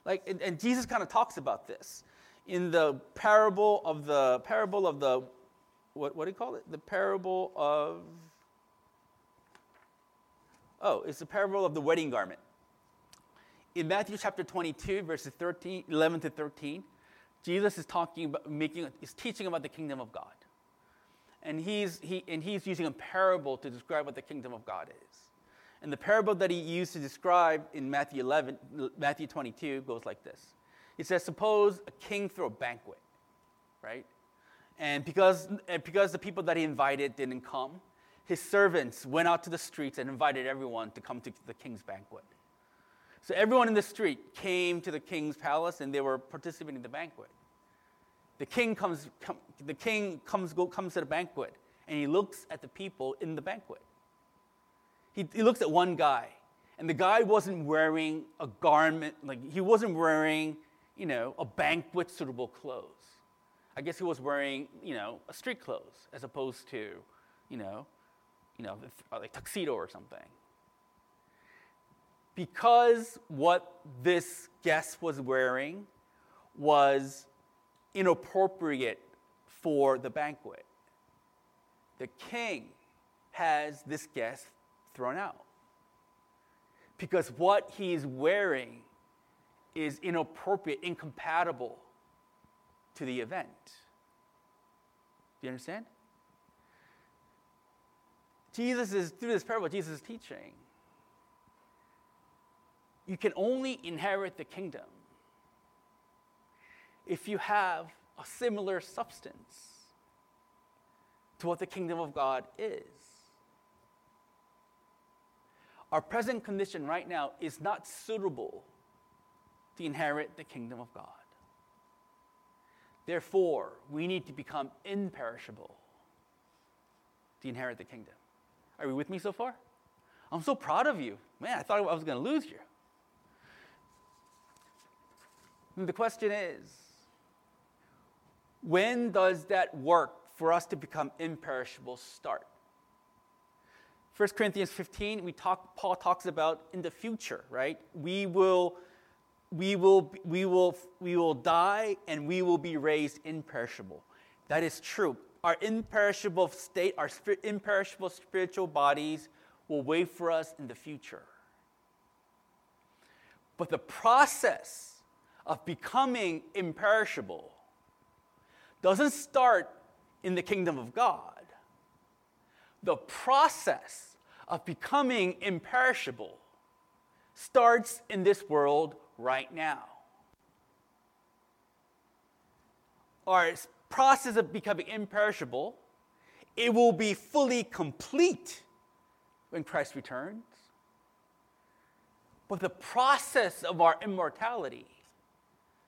Like, 0.05 0.23
and, 0.27 0.41
and 0.41 0.59
Jesus 0.59 0.85
kind 0.85 1.03
of 1.03 1.09
talks 1.09 1.37
about 1.37 1.67
this 1.67 2.03
in 2.47 2.71
the 2.71 2.95
parable 3.13 3.81
of 3.85 4.05
the 4.05 4.39
parable 4.39 4.87
of 4.87 4.99
the 4.99 5.23
what, 5.93 6.15
what 6.15 6.25
do 6.25 6.31
you 6.31 6.35
call 6.35 6.55
it? 6.55 6.63
The 6.69 6.77
parable 6.77 7.51
of, 7.55 8.01
oh, 10.81 11.01
it's 11.01 11.19
the 11.19 11.25
parable 11.25 11.65
of 11.65 11.73
the 11.73 11.81
wedding 11.81 12.09
garment. 12.09 12.39
In 13.75 13.87
Matthew 13.87 14.17
chapter 14.17 14.43
22, 14.43 15.03
verses 15.03 15.33
13, 15.37 15.85
11 15.89 16.19
to 16.21 16.29
13, 16.29 16.83
Jesus 17.43 17.77
is 17.77 17.85
talking 17.85 18.25
about 18.25 18.49
making, 18.49 18.87
is 19.01 19.13
teaching 19.13 19.47
about 19.47 19.63
the 19.63 19.69
kingdom 19.69 19.99
of 19.99 20.11
God. 20.11 20.25
And 21.43 21.59
he's, 21.59 21.99
he, 22.01 22.23
and 22.27 22.43
he's 22.43 22.67
using 22.67 22.85
a 22.85 22.91
parable 22.91 23.57
to 23.57 23.69
describe 23.69 24.05
what 24.05 24.15
the 24.15 24.21
kingdom 24.21 24.53
of 24.53 24.65
God 24.65 24.89
is. 24.89 25.17
And 25.81 25.91
the 25.91 25.97
parable 25.97 26.35
that 26.35 26.51
he 26.51 26.59
used 26.59 26.93
to 26.93 26.99
describe 26.99 27.63
in 27.73 27.89
Matthew 27.89 28.21
11, 28.21 28.57
Matthew 28.97 29.25
22 29.25 29.81
goes 29.81 30.05
like 30.05 30.23
this. 30.23 30.53
He 30.97 31.03
says, 31.03 31.23
suppose 31.23 31.79
a 31.87 31.91
king 31.91 32.29
threw 32.29 32.45
a 32.45 32.49
banquet, 32.49 32.99
right? 33.81 34.05
And 34.77 35.03
because, 35.03 35.47
and 35.67 35.83
because 35.83 36.11
the 36.11 36.19
people 36.19 36.43
that 36.43 36.57
he 36.57 36.63
invited 36.63 37.15
didn't 37.15 37.41
come, 37.41 37.81
his 38.25 38.41
servants 38.41 39.05
went 39.05 39.27
out 39.27 39.43
to 39.43 39.49
the 39.49 39.57
streets 39.57 39.97
and 39.97 40.09
invited 40.09 40.45
everyone 40.45 40.91
to 40.91 41.01
come 41.01 41.19
to 41.21 41.33
the 41.47 41.53
king's 41.55 41.81
banquet. 41.81 42.23
So 43.21 43.33
everyone 43.35 43.67
in 43.67 43.73
the 43.73 43.81
street 43.81 44.33
came 44.35 44.81
to 44.81 44.91
the 44.91 44.99
king's 44.99 45.37
palace 45.37 45.81
and 45.81 45.93
they 45.93 46.01
were 46.01 46.17
participating 46.17 46.75
in 46.75 46.81
the 46.81 46.89
banquet. 46.89 47.29
The 48.41 48.47
king 48.47 48.73
comes, 48.73 49.07
com, 49.21 49.37
the 49.67 49.73
king 49.75 50.19
comes, 50.25 50.51
go, 50.51 50.65
comes 50.65 50.95
to 50.95 51.01
the 51.01 51.05
banquet 51.05 51.53
and 51.87 51.95
he 51.95 52.07
looks 52.07 52.47
at 52.49 52.59
the 52.59 52.67
people 52.67 53.15
in 53.21 53.35
the 53.35 53.41
banquet. 53.41 53.83
He, 55.13 55.27
he 55.31 55.43
looks 55.43 55.61
at 55.61 55.69
one 55.69 55.95
guy, 55.95 56.29
and 56.79 56.89
the 56.89 56.95
guy 56.95 57.21
wasn't 57.21 57.65
wearing 57.65 58.23
a 58.39 58.47
garment, 58.47 59.13
like 59.23 59.37
he 59.53 59.61
wasn't 59.61 59.93
wearing, 59.93 60.57
you 60.97 61.05
know, 61.05 61.35
a 61.37 61.45
banquet 61.45 62.09
suitable 62.09 62.47
clothes. 62.47 63.19
I 63.77 63.81
guess 63.81 63.99
he 63.99 64.05
was 64.05 64.19
wearing, 64.19 64.67
you 64.83 64.95
know, 64.95 65.19
a 65.29 65.35
street 65.35 65.61
clothes 65.61 66.07
as 66.11 66.23
opposed 66.23 66.67
to, 66.69 66.93
you 67.49 67.57
know, 67.57 67.85
you 68.57 68.65
know, 68.65 68.79
uh, 69.11 69.19
like 69.19 69.33
tuxedo 69.33 69.75
or 69.75 69.87
something. 69.87 70.17
Because 72.33 73.19
what 73.27 73.71
this 74.01 74.49
guest 74.63 74.99
was 74.99 75.21
wearing 75.21 75.85
was 76.57 77.27
inappropriate 77.93 78.99
for 79.45 79.97
the 79.97 80.09
banquet, 80.09 80.65
the 81.99 82.07
king 82.29 82.69
has 83.31 83.83
this 83.83 84.07
guest 84.13 84.47
thrown 84.93 85.17
out. 85.17 85.43
Because 86.97 87.29
what 87.37 87.71
he's 87.77 88.05
wearing 88.05 88.81
is 89.73 89.99
inappropriate, 89.99 90.79
incompatible 90.83 91.77
to 92.95 93.05
the 93.05 93.19
event. 93.19 93.47
Do 95.39 95.47
you 95.47 95.49
understand? 95.49 95.85
Jesus 98.53 98.93
is, 98.93 99.11
through 99.11 99.31
this 99.31 99.43
parable, 99.43 99.69
Jesus 99.69 99.95
is 99.95 100.01
teaching. 100.01 100.53
You 103.07 103.17
can 103.17 103.31
only 103.35 103.79
inherit 103.83 104.37
the 104.37 104.43
kingdom 104.43 104.85
if 107.11 107.27
you 107.27 107.37
have 107.39 107.87
a 108.17 108.25
similar 108.25 108.79
substance 108.79 109.67
to 111.39 111.47
what 111.47 111.59
the 111.59 111.65
kingdom 111.65 111.99
of 111.99 112.13
God 112.13 112.45
is. 112.57 112.85
Our 115.91 116.01
present 116.01 116.41
condition 116.45 116.87
right 116.87 117.05
now 117.05 117.31
is 117.41 117.59
not 117.59 117.85
suitable 117.85 118.63
to 119.75 119.83
inherit 119.83 120.37
the 120.37 120.45
kingdom 120.45 120.79
of 120.79 120.87
God. 120.93 121.07
Therefore, 123.05 123.73
we 123.89 124.07
need 124.07 124.25
to 124.27 124.31
become 124.31 124.71
imperishable 124.85 125.75
to 127.41 127.49
inherit 127.49 127.77
the 127.77 127.83
kingdom. 127.83 128.13
Are 128.79 128.87
you 128.87 128.95
with 128.95 129.09
me 129.09 129.19
so 129.19 129.33
far? 129.33 129.53
I'm 130.31 130.43
so 130.43 130.55
proud 130.55 130.87
of 130.87 131.01
you. 131.01 131.17
Man, 131.41 131.59
I 131.59 131.61
thought 131.61 131.79
I 131.79 131.81
was 131.81 132.05
going 132.05 132.23
to 132.23 132.29
lose 132.31 132.45
you. 132.45 132.59
And 135.75 135.85
the 135.85 135.93
question 135.93 136.31
is 136.31 136.80
when 138.61 139.11
does 139.11 139.45
that 139.45 139.75
work 139.75 140.35
for 140.35 140.53
us 140.53 140.65
to 140.67 140.75
become 140.75 141.11
imperishable 141.19 141.97
start? 141.97 142.47
1 144.17 144.29
Corinthians 144.29 144.69
15, 144.69 145.23
we 145.23 145.31
talk, 145.31 145.75
Paul 145.75 145.95
talks 145.95 146.25
about 146.25 146.63
in 146.73 146.81
the 146.81 146.91
future, 146.91 147.45
right? 147.49 147.79
We 147.93 148.25
will 148.25 148.77
we 149.51 149.75
will, 149.75 150.13
we, 150.23 150.45
will, 150.45 150.77
we 150.99 151.17
will 151.17 151.33
die 151.33 151.97
and 152.07 152.25
we 152.25 152.41
will 152.41 152.57
be 152.57 152.77
raised 152.77 153.19
imperishable. 153.25 154.03
That 154.47 154.63
is 154.63 154.79
true. 154.79 155.17
Our 155.43 155.57
imperishable 155.61 156.49
state, 156.49 156.95
our 156.97 157.09
imperishable 157.43 158.09
spiritual 158.09 158.67
bodies 158.67 159.27
will 159.67 159.81
wait 159.81 160.09
for 160.09 160.31
us 160.31 160.53
in 160.57 160.67
the 160.67 160.75
future. 160.75 161.23
But 163.57 163.69
the 163.69 163.77
process 163.77 165.01
of 165.45 165.63
becoming 165.65 166.43
imperishable 166.55 167.51
doesn't 168.81 169.11
start 169.11 169.69
in 170.23 170.35
the 170.35 170.41
kingdom 170.41 170.77
of 170.77 170.93
God. 170.93 171.41
The 172.83 172.95
process 172.95 174.17
of 174.47 174.65
becoming 174.65 175.35
imperishable 175.41 176.37
starts 177.33 178.01
in 178.09 178.23
this 178.23 178.43
world 178.49 178.95
right 179.17 179.53
now. 179.53 179.83
Our 183.27 183.53
process 183.89 184.35
of 184.35 184.51
becoming 184.51 184.87
imperishable, 184.87 185.75
it 186.55 186.73
will 186.73 186.91
be 186.91 187.13
fully 187.13 187.63
complete 187.63 188.63
when 189.51 189.63
Christ 189.63 189.95
returns. 189.95 190.43
But 192.47 192.59
the 192.59 192.69
process 192.69 193.63
of 193.63 193.79
our 193.79 193.95
immortality 194.01 194.87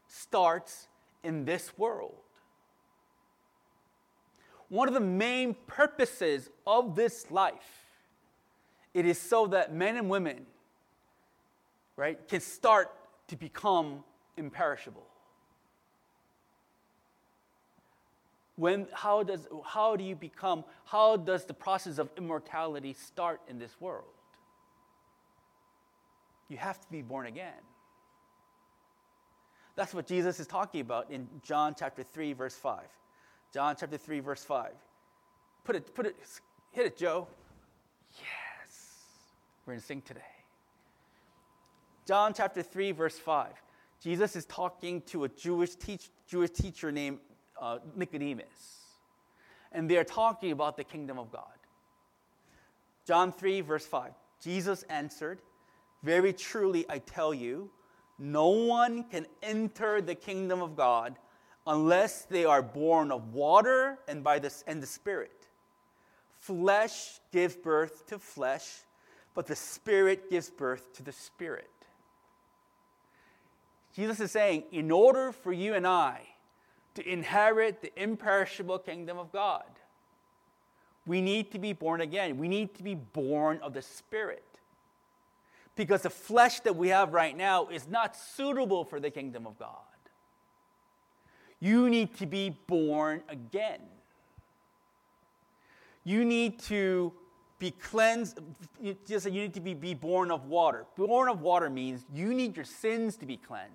starts 0.08 0.88
in 1.24 1.44
this 1.44 1.78
world. 1.78 2.16
One 4.74 4.88
of 4.88 4.96
the 4.96 5.00
main 5.02 5.56
purposes 5.68 6.50
of 6.66 6.96
this 6.96 7.30
life, 7.30 7.86
it 8.96 9.06
is 9.06 9.22
so 9.22 9.46
that 9.46 9.72
men 9.72 9.98
and 9.98 10.10
women, 10.10 10.48
right, 11.96 12.18
can 12.28 12.40
start 12.40 12.90
to 13.28 13.36
become 13.36 14.04
imperishable. 14.36 15.06
When, 18.56 18.88
how, 18.94 19.22
does, 19.22 19.48
how 19.64 19.96
do 19.96 20.04
you 20.04 20.16
become, 20.16 20.64
how 20.86 21.18
does 21.18 21.46
the 21.46 21.54
process 21.54 22.00
of 22.00 22.10
immortality 22.18 22.94
start 22.94 23.42
in 23.48 23.60
this 23.60 23.80
world? 23.80 24.16
You 26.50 26.58
have 26.58 26.82
to 26.82 26.88
be 26.90 27.04
born 27.04 27.28
again. 27.28 27.62
That's 29.76 29.94
what 29.94 30.08
Jesus 30.08 30.40
is 30.40 30.48
talking 30.48 30.82
about 30.82 31.12
in 31.12 31.28
John 31.44 31.76
chapter 31.78 32.02
3, 32.02 32.34
verse 32.34 32.56
5. 32.56 32.82
John 33.54 33.76
chapter 33.80 33.98
3, 33.98 34.20
verse 34.20 34.44
5. 34.44 34.72
Put 35.64 35.76
it, 35.76 35.94
put 35.94 36.08
it, 36.08 36.16
hit 36.72 36.88
it, 36.88 36.98
Joe. 36.98 37.28
Yes. 38.18 38.90
We're 39.66 39.74
in 39.74 39.80
sync 39.80 40.06
today. 40.06 40.22
John 42.08 42.34
chapter 42.34 42.64
3, 42.64 42.92
verse 42.94 43.20
5. 43.20 43.52
Jesus 44.02 44.36
is 44.36 44.46
talking 44.46 45.02
to 45.04 45.26
a 45.26 45.30
Jewish, 45.30 45.76
teach, 45.76 46.10
Jewish 46.28 46.50
teacher 46.50 46.92
named 46.92 47.20
uh, 47.62 47.78
Nicodemus. 47.96 48.80
And 49.72 49.90
they're 49.90 50.04
talking 50.04 50.52
about 50.52 50.76
the 50.76 50.84
kingdom 50.84 51.20
of 51.20 51.32
God. 51.32 51.44
John 53.06 53.32
3, 53.32 53.62
verse 53.62 53.86
5. 53.86 54.14
Jesus 54.44 54.82
answered, 54.84 55.40
Very 56.02 56.34
truly 56.34 56.86
I 56.90 56.98
tell 56.98 57.36
you, 57.36 57.70
no 58.18 58.48
one 58.48 59.04
can 59.04 59.28
enter 59.44 60.02
the 60.02 60.16
kingdom 60.16 60.62
of 60.62 60.76
God 60.76 61.18
unless 61.66 62.26
they 62.26 62.46
are 62.46 62.62
born 62.62 63.12
of 63.12 63.34
water 63.34 63.98
and 64.08 64.24
by 64.24 64.40
the, 64.40 64.54
and 64.68 64.82
the 64.82 64.88
Spirit. 64.88 65.48
Flesh 66.40 67.20
gives 67.32 67.56
birth 67.56 68.06
to 68.08 68.20
flesh, 68.20 68.82
but 69.34 69.48
the 69.48 69.56
Spirit 69.56 70.30
gives 70.30 70.50
birth 70.50 70.94
to 70.94 71.04
the 71.04 71.14
Spirit. 71.14 71.70
Jesus 73.96 74.20
is 74.20 74.32
saying, 74.32 74.64
in 74.72 74.92
order 74.92 75.32
for 75.32 75.54
you 75.54 75.74
and 75.74 75.88
I 75.88 76.22
to 76.96 77.08
inherit 77.08 77.82
the 77.82 77.92
imperishable 78.02 78.80
kingdom 78.80 79.18
of 79.18 79.32
God, 79.32 79.64
we 81.06 81.22
need 81.22 81.52
to 81.52 81.60
be 81.60 81.74
born 81.74 82.02
again. 82.02 82.38
We 82.38 82.48
need 82.48 82.76
to 82.76 82.84
be 82.84 82.96
born 82.96 83.60
of 83.62 83.74
the 83.74 83.82
Spirit 83.82 84.44
because 85.76 86.02
the 86.04 86.10
flesh 86.10 86.60
that 86.62 86.76
we 86.76 86.90
have 86.90 87.14
right 87.14 87.36
now 87.36 87.68
is 87.68 87.88
not 87.88 88.16
suitable 88.16 88.84
for 88.84 89.00
the 89.00 89.10
kingdom 89.10 89.46
of 89.48 89.58
God. 89.58 89.78
You 91.64 91.90
need 91.90 92.18
to 92.18 92.26
be 92.26 92.58
born 92.68 93.24
again. 93.30 93.80
You 96.04 96.26
need 96.26 96.60
to 96.64 97.14
be 97.58 97.72
cleansed. 97.72 98.40
Just 99.08 99.28
you 99.28 99.44
need 99.44 99.54
to 99.54 99.62
be, 99.62 99.74
be 99.74 99.94
born 99.94 100.30
of 100.30 100.48
water. 100.48 100.86
Born 100.98 101.30
of 101.30 101.40
water 101.40 101.70
means 101.70 102.04
you 102.14 102.34
need 102.34 102.58
your 102.58 102.66
sins 102.66 103.16
to 103.16 103.26
be 103.26 103.38
cleansed. 103.38 103.72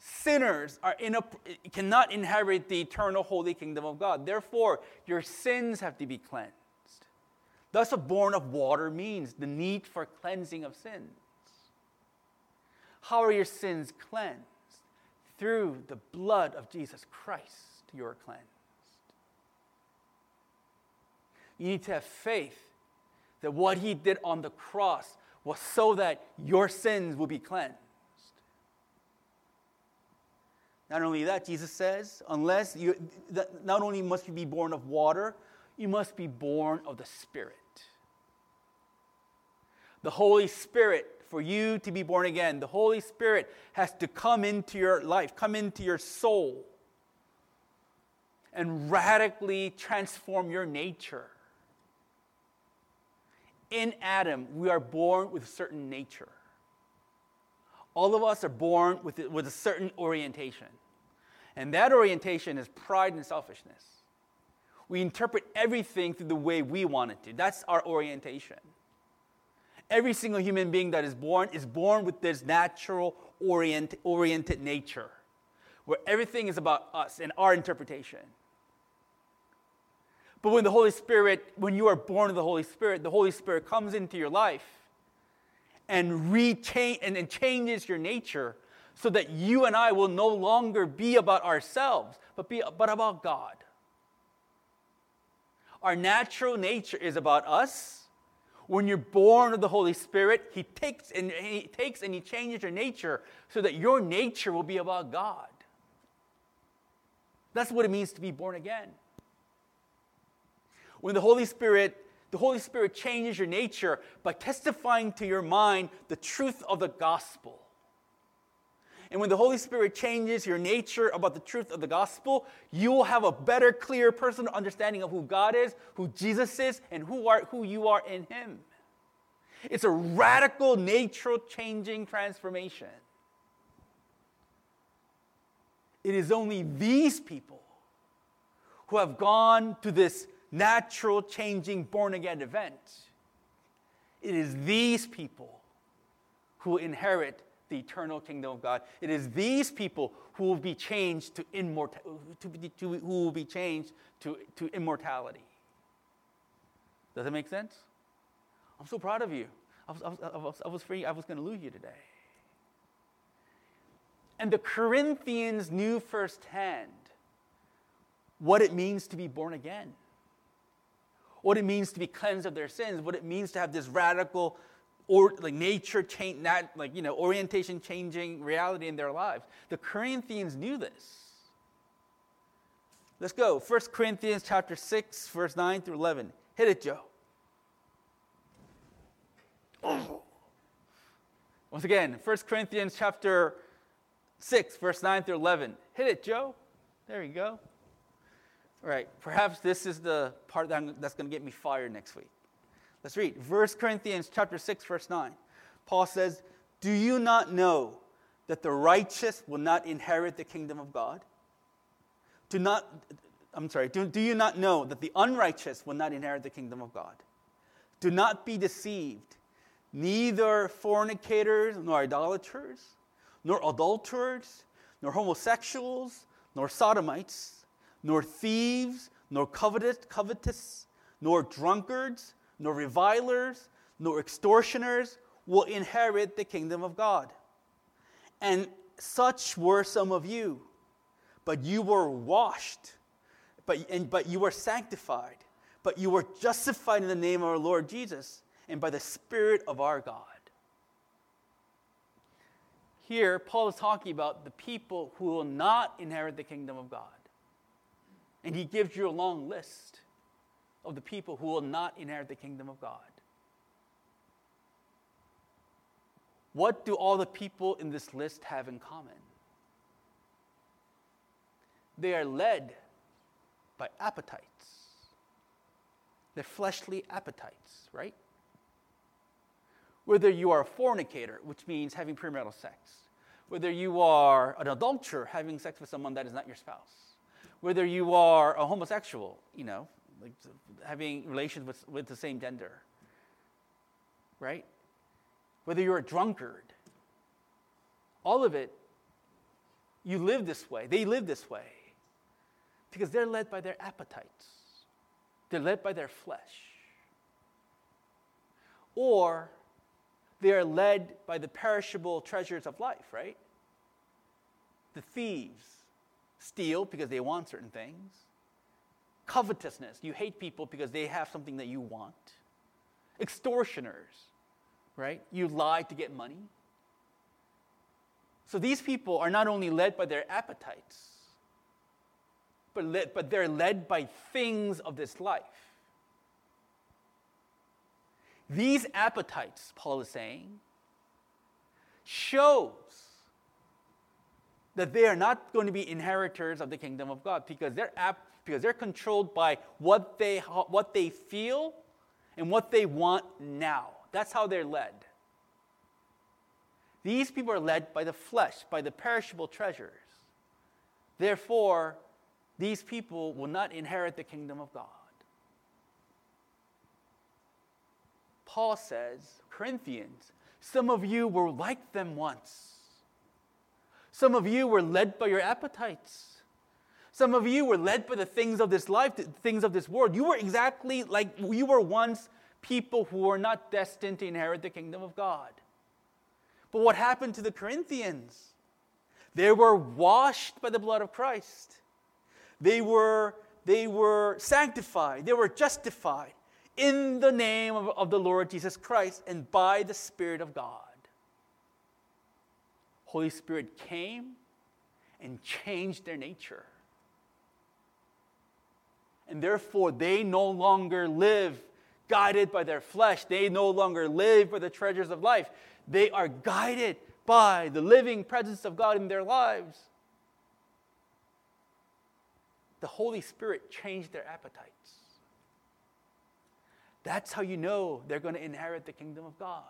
Sinners 0.00 0.80
are 0.82 0.96
in 0.98 1.14
a, 1.14 1.22
cannot 1.70 2.10
inherit 2.10 2.68
the 2.68 2.80
eternal 2.80 3.22
holy 3.22 3.54
kingdom 3.54 3.84
of 3.84 4.00
God. 4.00 4.26
Therefore, 4.26 4.80
your 5.06 5.22
sins 5.22 5.78
have 5.78 5.96
to 5.98 6.06
be 6.06 6.18
cleansed. 6.18 6.54
Thus, 7.70 7.92
a 7.92 7.96
born 7.96 8.34
of 8.34 8.52
water 8.52 8.90
means 8.90 9.34
the 9.34 9.46
need 9.46 9.86
for 9.86 10.06
cleansing 10.06 10.64
of 10.64 10.74
sins. 10.74 11.20
How 13.02 13.22
are 13.22 13.30
your 13.30 13.44
sins 13.44 13.92
cleansed? 14.10 14.42
Through 15.40 15.84
the 15.88 15.96
blood 15.96 16.54
of 16.54 16.68
Jesus 16.68 17.06
Christ, 17.10 17.94
you 17.94 18.04
are 18.04 18.14
cleansed. 18.26 18.44
You 21.56 21.68
need 21.68 21.82
to 21.84 21.94
have 21.94 22.04
faith 22.04 22.58
that 23.40 23.54
what 23.54 23.78
he 23.78 23.94
did 23.94 24.18
on 24.22 24.42
the 24.42 24.50
cross 24.50 25.16
was 25.42 25.58
so 25.58 25.94
that 25.94 26.22
your 26.44 26.68
sins 26.68 27.16
will 27.16 27.26
be 27.26 27.38
cleansed. 27.38 27.78
Not 30.90 31.00
only 31.00 31.24
that, 31.24 31.46
Jesus 31.46 31.72
says, 31.72 32.22
unless 32.28 32.76
you, 32.76 32.94
not 33.64 33.80
only 33.80 34.02
must 34.02 34.28
you 34.28 34.34
be 34.34 34.44
born 34.44 34.74
of 34.74 34.88
water, 34.88 35.34
you 35.78 35.88
must 35.88 36.16
be 36.16 36.26
born 36.26 36.80
of 36.84 36.98
the 36.98 37.06
Spirit. 37.06 37.54
The 40.02 40.10
Holy 40.10 40.48
Spirit, 40.48 41.19
for 41.30 41.40
you 41.40 41.78
to 41.78 41.92
be 41.92 42.02
born 42.02 42.26
again, 42.26 42.58
the 42.58 42.66
Holy 42.66 43.00
Spirit 43.00 43.48
has 43.72 43.94
to 44.00 44.08
come 44.08 44.44
into 44.44 44.78
your 44.78 45.02
life, 45.02 45.36
come 45.36 45.54
into 45.54 45.84
your 45.84 45.96
soul, 45.96 46.66
and 48.52 48.90
radically 48.90 49.70
transform 49.70 50.50
your 50.50 50.66
nature. 50.66 51.28
In 53.70 53.94
Adam, 54.02 54.48
we 54.56 54.68
are 54.68 54.80
born 54.80 55.30
with 55.30 55.44
a 55.44 55.46
certain 55.46 55.88
nature. 55.88 56.28
All 57.94 58.16
of 58.16 58.24
us 58.24 58.42
are 58.42 58.48
born 58.48 58.98
with, 59.04 59.18
with 59.18 59.46
a 59.46 59.52
certain 59.52 59.92
orientation. 59.96 60.66
And 61.54 61.72
that 61.74 61.92
orientation 61.92 62.58
is 62.58 62.66
pride 62.68 63.14
and 63.14 63.24
selfishness. 63.24 63.84
We 64.88 65.00
interpret 65.00 65.44
everything 65.54 66.14
through 66.14 66.26
the 66.26 66.34
way 66.34 66.62
we 66.62 66.84
want 66.84 67.12
it 67.12 67.22
to. 67.24 67.32
That's 67.32 67.62
our 67.68 67.86
orientation. 67.86 68.56
Every 69.90 70.12
single 70.12 70.40
human 70.40 70.70
being 70.70 70.92
that 70.92 71.04
is 71.04 71.14
born 71.14 71.48
is 71.52 71.66
born 71.66 72.04
with 72.04 72.20
this 72.20 72.44
natural 72.44 73.16
orient, 73.40 73.94
oriented 74.04 74.60
nature, 74.62 75.10
where 75.84 75.98
everything 76.06 76.48
is 76.48 76.56
about 76.56 76.88
us 76.94 77.18
and 77.18 77.32
our 77.36 77.52
interpretation. 77.52 78.20
But 80.42 80.50
when 80.50 80.64
the 80.64 80.70
Holy 80.70 80.90
Spirit, 80.90 81.52
when 81.56 81.74
you 81.74 81.86
are 81.88 81.96
born 81.96 82.30
of 82.30 82.36
the 82.36 82.42
Holy 82.42 82.62
Spirit, 82.62 83.02
the 83.02 83.10
Holy 83.10 83.30
Spirit 83.30 83.66
comes 83.66 83.94
into 83.94 84.16
your 84.16 84.30
life 84.30 84.64
and, 85.88 86.32
rechange, 86.32 86.98
and, 87.02 87.16
and 87.16 87.28
changes 87.28 87.88
your 87.88 87.98
nature 87.98 88.56
so 88.94 89.10
that 89.10 89.30
you 89.30 89.64
and 89.64 89.74
I 89.74 89.92
will 89.92 90.08
no 90.08 90.28
longer 90.28 90.86
be 90.86 91.16
about 91.16 91.44
ourselves, 91.44 92.18
but, 92.36 92.48
be, 92.48 92.62
but 92.78 92.88
about 92.88 93.22
God. 93.22 93.54
Our 95.82 95.96
natural 95.96 96.56
nature 96.56 96.96
is 96.96 97.16
about 97.16 97.46
us. 97.46 97.99
When 98.70 98.86
you're 98.86 98.98
born 98.98 99.52
of 99.52 99.60
the 99.60 99.66
Holy 99.66 99.92
Spirit, 99.92 100.44
He 100.52 100.62
takes 100.62 101.10
and 101.10 101.32
He 101.32 101.62
takes 101.62 102.02
and 102.02 102.14
He 102.14 102.20
changes 102.20 102.62
your 102.62 102.70
nature 102.70 103.20
so 103.48 103.60
that 103.62 103.74
your 103.74 104.00
nature 104.00 104.52
will 104.52 104.62
be 104.62 104.76
about 104.76 105.10
God. 105.10 105.48
That's 107.52 107.72
what 107.72 107.84
it 107.84 107.90
means 107.90 108.12
to 108.12 108.20
be 108.20 108.30
born 108.30 108.54
again. 108.54 108.90
When 111.00 111.16
the 111.16 111.20
Holy 111.20 111.46
Spirit, 111.46 111.96
the 112.30 112.38
Holy 112.38 112.60
Spirit 112.60 112.94
changes 112.94 113.40
your 113.40 113.48
nature 113.48 113.98
by 114.22 114.34
testifying 114.34 115.14
to 115.14 115.26
your 115.26 115.42
mind 115.42 115.88
the 116.06 116.14
truth 116.14 116.62
of 116.68 116.78
the 116.78 116.90
gospel. 116.90 117.58
And 119.10 119.20
when 119.20 119.28
the 119.28 119.36
Holy 119.36 119.58
Spirit 119.58 119.94
changes 119.94 120.46
your 120.46 120.58
nature 120.58 121.08
about 121.08 121.34
the 121.34 121.40
truth 121.40 121.72
of 121.72 121.80
the 121.80 121.86
gospel, 121.86 122.46
you 122.70 122.92
will 122.92 123.04
have 123.04 123.24
a 123.24 123.32
better, 123.32 123.72
clear, 123.72 124.12
personal 124.12 124.52
understanding 124.54 125.02
of 125.02 125.10
who 125.10 125.22
God 125.22 125.56
is, 125.56 125.74
who 125.94 126.08
Jesus 126.08 126.58
is, 126.60 126.80
and 126.92 127.02
who, 127.02 127.26
are, 127.26 127.44
who 127.50 127.64
you 127.64 127.88
are 127.88 128.02
in 128.06 128.24
Him. 128.30 128.60
It's 129.68 129.84
a 129.84 129.90
radical, 129.90 130.76
natural 130.76 131.38
changing 131.38 132.06
transformation. 132.06 132.86
It 136.04 136.14
is 136.14 136.30
only 136.30 136.62
these 136.62 137.18
people 137.20 137.60
who 138.86 138.98
have 138.98 139.18
gone 139.18 139.76
to 139.82 139.92
this 139.92 140.26
natural, 140.52 141.20
changing, 141.20 141.84
born 141.84 142.14
again 142.14 142.42
event. 142.42 142.74
It 144.22 144.34
is 144.34 144.56
these 144.64 145.06
people 145.06 145.60
who 146.58 146.76
inherit 146.76 147.42
the 147.70 147.78
eternal 147.78 148.20
kingdom 148.20 148.52
of 148.52 148.62
God. 148.62 148.82
It 149.00 149.08
is 149.08 149.30
these 149.30 149.70
people 149.70 150.12
who 150.34 150.44
will 150.44 150.56
be 150.56 150.74
changed 150.74 151.34
to, 151.36 151.44
immorta- 151.54 152.00
to, 152.40 152.48
to, 152.78 152.92
who 152.92 153.24
will 153.24 153.32
be 153.32 153.44
changed 153.46 153.92
to, 154.20 154.36
to 154.56 154.66
immortality. 154.74 155.44
Does 157.14 157.24
that 157.24 157.30
make 157.30 157.48
sense? 157.48 157.74
I'm 158.78 158.86
so 158.86 158.98
proud 158.98 159.22
of 159.22 159.32
you. 159.32 159.46
I 159.88 159.92
was, 159.92 160.02
I 160.02 160.08
was, 160.08 160.18
I 160.22 160.36
was, 160.36 160.62
I 160.66 160.68
was 160.68 160.82
free. 160.82 161.04
I 161.04 161.12
was 161.12 161.24
going 161.24 161.38
to 161.38 161.42
lose 161.42 161.62
you 161.62 161.70
today. 161.70 161.88
And 164.38 164.50
the 164.50 164.58
Corinthians 164.58 165.70
knew 165.70 166.00
firsthand 166.00 166.90
what 168.38 168.62
it 168.62 168.72
means 168.72 169.06
to 169.08 169.16
be 169.16 169.28
born 169.28 169.52
again. 169.52 169.92
what 171.42 171.58
it 171.58 171.64
means 171.64 171.92
to 171.92 171.98
be 171.98 172.06
cleansed 172.06 172.46
of 172.46 172.54
their 172.54 172.68
sins, 172.68 173.00
what 173.00 173.14
it 173.14 173.24
means 173.24 173.52
to 173.52 173.58
have 173.58 173.72
this 173.72 173.88
radical 173.88 174.56
or 175.10 175.34
like 175.40 175.54
nature 175.54 176.04
change, 176.04 176.40
not 176.40 176.70
like 176.76 176.94
you 176.94 177.02
know 177.02 177.16
orientation 177.16 177.80
changing 177.80 178.40
reality 178.40 178.86
in 178.86 178.94
their 178.94 179.10
lives. 179.10 179.44
The 179.68 179.76
Corinthians 179.76 180.54
knew 180.54 180.76
this. 180.78 181.32
Let's 183.18 183.32
go. 183.32 183.58
1 183.58 183.80
Corinthians 183.92 184.44
chapter 184.46 184.76
6, 184.76 185.28
verse 185.28 185.56
9 185.56 185.82
through 185.82 185.96
11. 185.96 186.32
Hit 186.54 186.68
it, 186.68 186.80
Joe. 186.80 187.00
Once 191.70 191.84
again, 191.84 192.18
1 192.22 192.36
Corinthians 192.48 192.94
chapter 192.96 193.56
6, 194.38 194.76
verse 194.76 195.02
9 195.02 195.24
through 195.24 195.34
11. 195.34 195.74
Hit 195.94 196.06
it, 196.06 196.22
Joe. 196.22 196.54
There 197.08 197.24
you 197.24 197.34
go. 197.34 197.58
All 198.82 198.88
right, 198.88 199.08
perhaps 199.20 199.58
this 199.58 199.86
is 199.86 199.98
the 199.98 200.32
part 200.46 200.68
that 200.68 201.00
that's 201.00 201.14
going 201.14 201.28
to 201.28 201.34
get 201.34 201.44
me 201.44 201.50
fired 201.50 201.92
next 201.92 202.14
week. 202.14 202.30
Let's 203.02 203.16
read 203.16 203.36
1 203.48 203.68
Corinthians 203.78 204.30
chapter 204.32 204.58
6, 204.58 204.84
verse 204.84 205.08
9. 205.08 205.32
Paul 205.86 206.06
says, 206.06 206.42
Do 206.80 206.90
you 206.90 207.18
not 207.18 207.52
know 207.52 207.94
that 208.46 208.62
the 208.62 208.70
righteous 208.70 209.42
will 209.46 209.58
not 209.58 209.86
inherit 209.86 210.36
the 210.36 210.44
kingdom 210.44 210.78
of 210.78 210.92
God? 210.92 211.22
Do 212.50 212.58
not, 212.58 212.86
I'm 213.54 213.70
sorry, 213.70 213.88
do, 213.88 214.04
do 214.04 214.20
you 214.20 214.34
not 214.34 214.58
know 214.58 214.84
that 214.84 215.00
the 215.00 215.12
unrighteous 215.16 215.86
will 215.86 215.94
not 215.94 216.12
inherit 216.12 216.42
the 216.42 216.50
kingdom 216.50 216.82
of 216.82 216.92
God? 216.92 217.14
Do 218.00 218.10
not 218.10 218.44
be 218.44 218.58
deceived. 218.58 219.36
Neither 219.92 220.68
fornicators, 220.68 221.76
nor 221.76 222.00
idolaters, 222.00 222.80
nor 223.44 223.60
adulterers, 223.66 224.64
nor 225.00 225.12
homosexuals, 225.12 226.26
nor 226.54 226.68
sodomites, 226.68 227.64
nor 228.02 228.22
thieves, 228.22 229.10
nor 229.30 229.46
covetous, 229.46 229.98
covetous, 230.08 230.86
nor 231.20 231.42
drunkards, 231.42 232.34
nor 232.60 232.74
revilers, 232.74 233.68
nor 233.98 234.20
extortioners 234.20 235.18
will 235.46 235.62
inherit 235.64 236.36
the 236.36 236.44
kingdom 236.44 236.84
of 236.84 236.96
God. 236.96 237.32
And 238.40 238.68
such 238.98 239.56
were 239.56 239.82
some 239.82 240.12
of 240.12 240.26
you, 240.26 240.60
but 241.44 241.64
you 241.64 241.82
were 241.82 242.08
washed, 242.08 242.92
but, 243.66 243.84
and, 243.90 244.08
but 244.08 244.28
you 244.28 244.38
were 244.38 244.50
sanctified, 244.50 245.38
but 245.82 245.98
you 245.98 246.10
were 246.10 246.26
justified 246.40 247.02
in 247.02 247.08
the 247.08 247.14
name 247.14 247.42
of 247.42 247.48
our 247.48 247.58
Lord 247.58 247.88
Jesus 247.88 248.42
and 248.68 248.80
by 248.80 248.90
the 248.90 249.00
Spirit 249.00 249.62
of 249.66 249.80
our 249.80 250.00
God. 250.00 250.24
Here, 253.08 253.40
Paul 253.40 253.68
is 253.68 253.74
talking 253.74 254.12
about 254.12 254.44
the 254.44 254.52
people 254.52 255.12
who 255.16 255.24
will 255.24 255.44
not 255.44 255.94
inherit 255.98 256.36
the 256.36 256.44
kingdom 256.44 256.78
of 256.78 256.88
God. 256.88 257.02
And 258.44 258.54
he 258.54 258.64
gives 258.64 258.94
you 258.94 259.08
a 259.08 259.10
long 259.10 259.48
list 259.48 260.00
of 260.84 260.94
the 260.94 261.00
people 261.00 261.36
who 261.36 261.46
will 261.46 261.60
not 261.60 261.94
inherit 261.98 262.28
the 262.28 262.34
kingdom 262.34 262.68
of 262.68 262.80
God. 262.80 262.98
What 266.52 266.84
do 266.84 266.94
all 266.94 267.16
the 267.16 267.26
people 267.26 267.76
in 267.76 267.90
this 267.90 268.12
list 268.12 268.44
have 268.44 268.66
in 268.68 268.78
common? 268.78 269.14
They 271.96 272.14
are 272.14 272.24
led 272.24 272.74
by 273.78 273.88
appetites. 274.00 274.44
They're 276.34 276.44
fleshly 276.44 277.04
appetites, 277.10 277.88
right? 277.92 278.14
Whether 280.06 280.30
you 280.30 280.50
are 280.50 280.62
a 280.62 280.64
fornicator, 280.64 281.40
which 281.44 281.66
means 281.66 281.94
having 281.94 282.16
premarital 282.16 282.58
sex, 282.58 282.76
whether 283.48 283.70
you 283.70 284.00
are 284.00 284.56
an 284.58 284.68
adulterer, 284.68 285.26
having 285.26 285.58
sex 285.58 285.80
with 285.80 285.90
someone 285.90 286.14
that 286.14 286.26
is 286.26 286.32
not 286.32 286.46
your 286.46 286.56
spouse, 286.56 287.16
whether 287.60 287.84
you 287.84 288.14
are 288.14 288.56
a 288.56 288.66
homosexual, 288.66 289.38
you 289.54 289.64
know, 289.64 289.86
like 290.20 290.32
having 290.84 291.26
relations 291.26 291.66
with, 291.66 291.88
with 291.88 292.06
the 292.06 292.16
same 292.16 292.40
gender, 292.40 292.82
right? 294.38 294.64
Whether 295.64 295.82
you're 295.82 295.98
a 295.98 296.02
drunkard, 296.02 296.64
all 298.24 298.44
of 298.44 298.54
it, 298.54 298.72
you 300.04 300.18
live 300.18 300.46
this 300.46 300.70
way. 300.70 300.86
They 300.86 301.04
live 301.04 301.26
this 301.26 301.48
way 301.48 301.66
because 302.90 303.10
they're 303.10 303.26
led 303.26 303.50
by 303.50 303.60
their 303.60 303.80
appetites, 303.80 304.46
they're 305.50 305.60
led 305.60 305.82
by 305.82 305.92
their 305.92 306.08
flesh. 306.08 306.40
Or 308.96 309.50
they 310.40 310.52
are 310.52 310.64
led 310.64 311.14
by 311.26 311.38
the 311.38 311.48
perishable 311.48 312.20
treasures 312.20 312.66
of 312.66 312.80
life, 312.80 313.12
right? 313.12 313.36
The 314.94 315.02
thieves 315.02 315.64
steal 316.38 316.84
because 316.84 317.08
they 317.08 317.20
want 317.20 317.48
certain 317.48 317.70
things. 317.70 318.12
Covetousness, 319.30 320.00
you 320.02 320.12
hate 320.12 320.40
people 320.40 320.66
because 320.66 320.90
they 320.90 321.06
have 321.06 321.28
something 321.28 321.58
that 321.58 321.68
you 321.68 321.80
want. 321.80 322.14
Extortioners, 323.20 324.16
right? 324.96 325.22
You 325.30 325.46
lie 325.46 325.82
to 325.82 325.94
get 325.94 326.12
money. 326.12 326.48
So 328.48 328.58
these 328.58 328.80
people 328.80 329.18
are 329.18 329.30
not 329.30 329.46
only 329.46 329.70
led 329.70 329.96
by 329.96 330.06
their 330.06 330.28
appetites, 330.28 331.10
but, 332.74 332.84
led, 332.84 333.14
but 333.14 333.30
they're 333.30 333.46
led 333.46 333.86
by 333.86 334.08
things 334.32 334.80
of 334.80 334.96
this 334.96 335.20
life. 335.20 335.42
These 338.48 338.84
appetites, 338.94 339.72
Paul 339.76 340.00
is 340.00 340.08
saying, 340.08 340.58
shows 342.02 342.72
that 344.74 344.92
they 344.92 345.06
are 345.06 345.14
not 345.14 345.52
going 345.52 345.66
to 345.66 345.72
be 345.72 345.88
inheritors 345.88 346.60
of 346.60 346.68
the 346.68 346.76
kingdom 346.76 347.10
of 347.10 347.22
God 347.22 347.44
because 347.46 347.74
they're, 347.74 347.92
ap- 347.96 348.26
because 348.44 348.62
they're 348.62 348.72
controlled 348.72 349.34
by 349.34 349.58
what 349.78 350.18
they, 350.18 350.38
what 350.38 350.94
they 350.94 351.10
feel 351.10 351.74
and 352.36 352.50
what 352.50 352.70
they 352.70 352.86
want 352.86 353.24
now. 353.38 353.88
That's 354.12 354.32
how 354.32 354.46
they're 354.46 354.64
led. 354.64 354.94
These 357.02 357.30
people 357.30 357.52
are 357.52 357.60
led 357.60 357.94
by 357.94 358.04
the 358.04 358.12
flesh, 358.12 358.56
by 358.70 358.82
the 358.82 358.90
perishable 358.90 359.48
treasures. 359.48 359.90
Therefore, 361.18 361.96
these 362.58 362.82
people 362.82 363.32
will 363.34 363.46
not 363.46 363.72
inherit 363.72 364.16
the 364.16 364.24
kingdom 364.24 364.60
of 364.60 364.72
God. 364.72 364.86
Paul 368.44 368.76
says, 368.76 369.20
Corinthians, 369.48 370.32
some 370.60 370.90
of 370.90 371.04
you 371.04 371.28
were 371.28 371.50
like 371.50 371.92
them 371.92 372.16
once. 372.16 372.74
Some 374.12 374.34
of 374.34 374.46
you 374.46 374.66
were 374.66 374.82
led 374.82 375.18
by 375.18 375.28
your 375.28 375.40
appetites. 375.40 376.29
Some 377.12 377.34
of 377.34 377.46
you 377.46 377.64
were 377.64 377.76
led 377.76 378.06
by 378.06 378.14
the 378.14 378.26
things 378.26 378.60
of 378.60 378.70
this 378.70 378.88
life, 378.88 379.16
the 379.16 379.24
things 379.24 379.64
of 379.64 379.72
this 379.72 379.88
world. 379.88 380.14
You 380.14 380.24
were 380.24 380.36
exactly 380.36 381.02
like 381.02 381.28
you 381.38 381.66
were 381.66 381.80
once 381.80 382.28
people 382.62 383.04
who 383.04 383.18
were 383.18 383.38
not 383.38 383.70
destined 383.72 384.18
to 384.20 384.26
inherit 384.26 384.62
the 384.62 384.70
kingdom 384.70 385.02
of 385.02 385.16
God. 385.16 385.50
But 386.70 386.82
what 386.82 386.96
happened 386.96 387.34
to 387.34 387.42
the 387.42 387.50
Corinthians? 387.50 388.38
They 389.34 389.50
were 389.52 389.74
washed 389.74 390.60
by 390.60 390.70
the 390.70 390.78
blood 390.78 391.02
of 391.02 391.12
Christ. 391.12 391.76
They 392.60 392.80
were, 392.80 393.34
they 393.64 393.86
were 393.86 394.36
sanctified. 394.38 395.26
They 395.26 395.32
were 395.32 395.48
justified 395.48 396.32
in 396.76 397.20
the 397.20 397.32
name 397.32 397.74
of, 397.74 397.90
of 397.96 398.10
the 398.10 398.18
Lord 398.18 398.50
Jesus 398.50 398.76
Christ 398.76 399.22
and 399.26 399.50
by 399.50 399.82
the 399.82 399.94
Spirit 399.94 400.40
of 400.40 400.54
God. 400.54 400.80
Holy 403.04 403.30
Spirit 403.30 403.76
came 403.76 404.32
and 405.20 405.42
changed 405.42 406.04
their 406.04 406.16
nature. 406.16 406.64
And 409.30 409.42
therefore, 409.42 409.92
they 409.92 410.22
no 410.24 410.50
longer 410.50 411.08
live 411.08 411.60
guided 412.08 412.50
by 412.50 412.64
their 412.64 412.80
flesh. 412.80 413.24
They 413.24 413.48
no 413.48 413.70
longer 413.70 414.08
live 414.08 414.50
by 414.50 414.58
the 414.58 414.70
treasures 414.70 415.10
of 415.10 415.22
life. 415.22 415.48
They 415.86 416.10
are 416.10 416.28
guided 416.28 416.96
by 417.24 417.68
the 417.68 417.80
living 417.80 418.24
presence 418.24 418.64
of 418.64 418.76
God 418.76 418.96
in 418.96 419.08
their 419.08 419.22
lives. 419.22 419.78
The 422.80 422.88
Holy 422.88 423.20
Spirit 423.20 423.70
changed 423.70 424.12
their 424.12 424.26
appetites. 424.26 424.66
That's 427.02 427.32
how 427.32 427.42
you 427.42 427.56
know 427.56 428.02
they're 428.08 428.20
going 428.20 428.34
to 428.34 428.44
inherit 428.44 428.84
the 428.84 428.92
kingdom 428.92 429.24
of 429.24 429.38
God. 429.38 429.62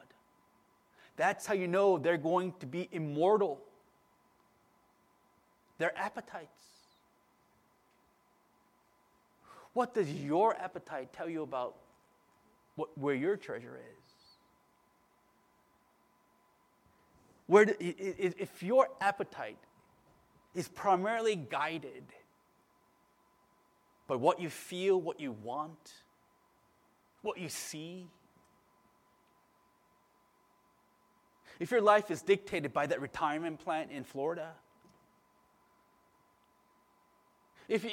That's 1.16 1.46
how 1.46 1.55
you 1.55 1.68
know 1.68 1.99
they're 1.99 2.16
going 2.16 2.55
to 2.61 2.66
be 2.66 2.88
immortal. 2.92 3.61
Their 5.79 5.96
appetites. 5.99 6.69
What 9.81 9.95
does 9.95 10.12
your 10.12 10.55
appetite 10.59 11.11
tell 11.14 11.27
you 11.27 11.43
about 11.43 11.75
what, 12.77 12.90
where 12.99 13.14
your 13.14 13.38
treasure 13.38 13.79
is? 13.79 14.12
Where, 17.47 17.64
do, 17.64 17.73
if 17.79 18.62
your 18.62 18.88
appetite 19.01 19.57
is 20.55 20.69
primarily 20.69 21.35
guided 21.35 22.03
by 24.07 24.16
what 24.16 24.38
you 24.38 24.51
feel, 24.51 25.01
what 25.01 25.19
you 25.19 25.33
want, 25.33 25.95
what 27.23 27.38
you 27.38 27.49
see. 27.49 28.07
If 31.59 31.71
your 31.71 31.81
life 31.81 32.11
is 32.11 32.21
dictated 32.21 32.75
by 32.75 32.87
that 32.88 33.01
retirement 33.01 33.61
plan 33.61 33.90
in 33.90 34.05
Florida, 34.05 34.51
if, 37.70 37.87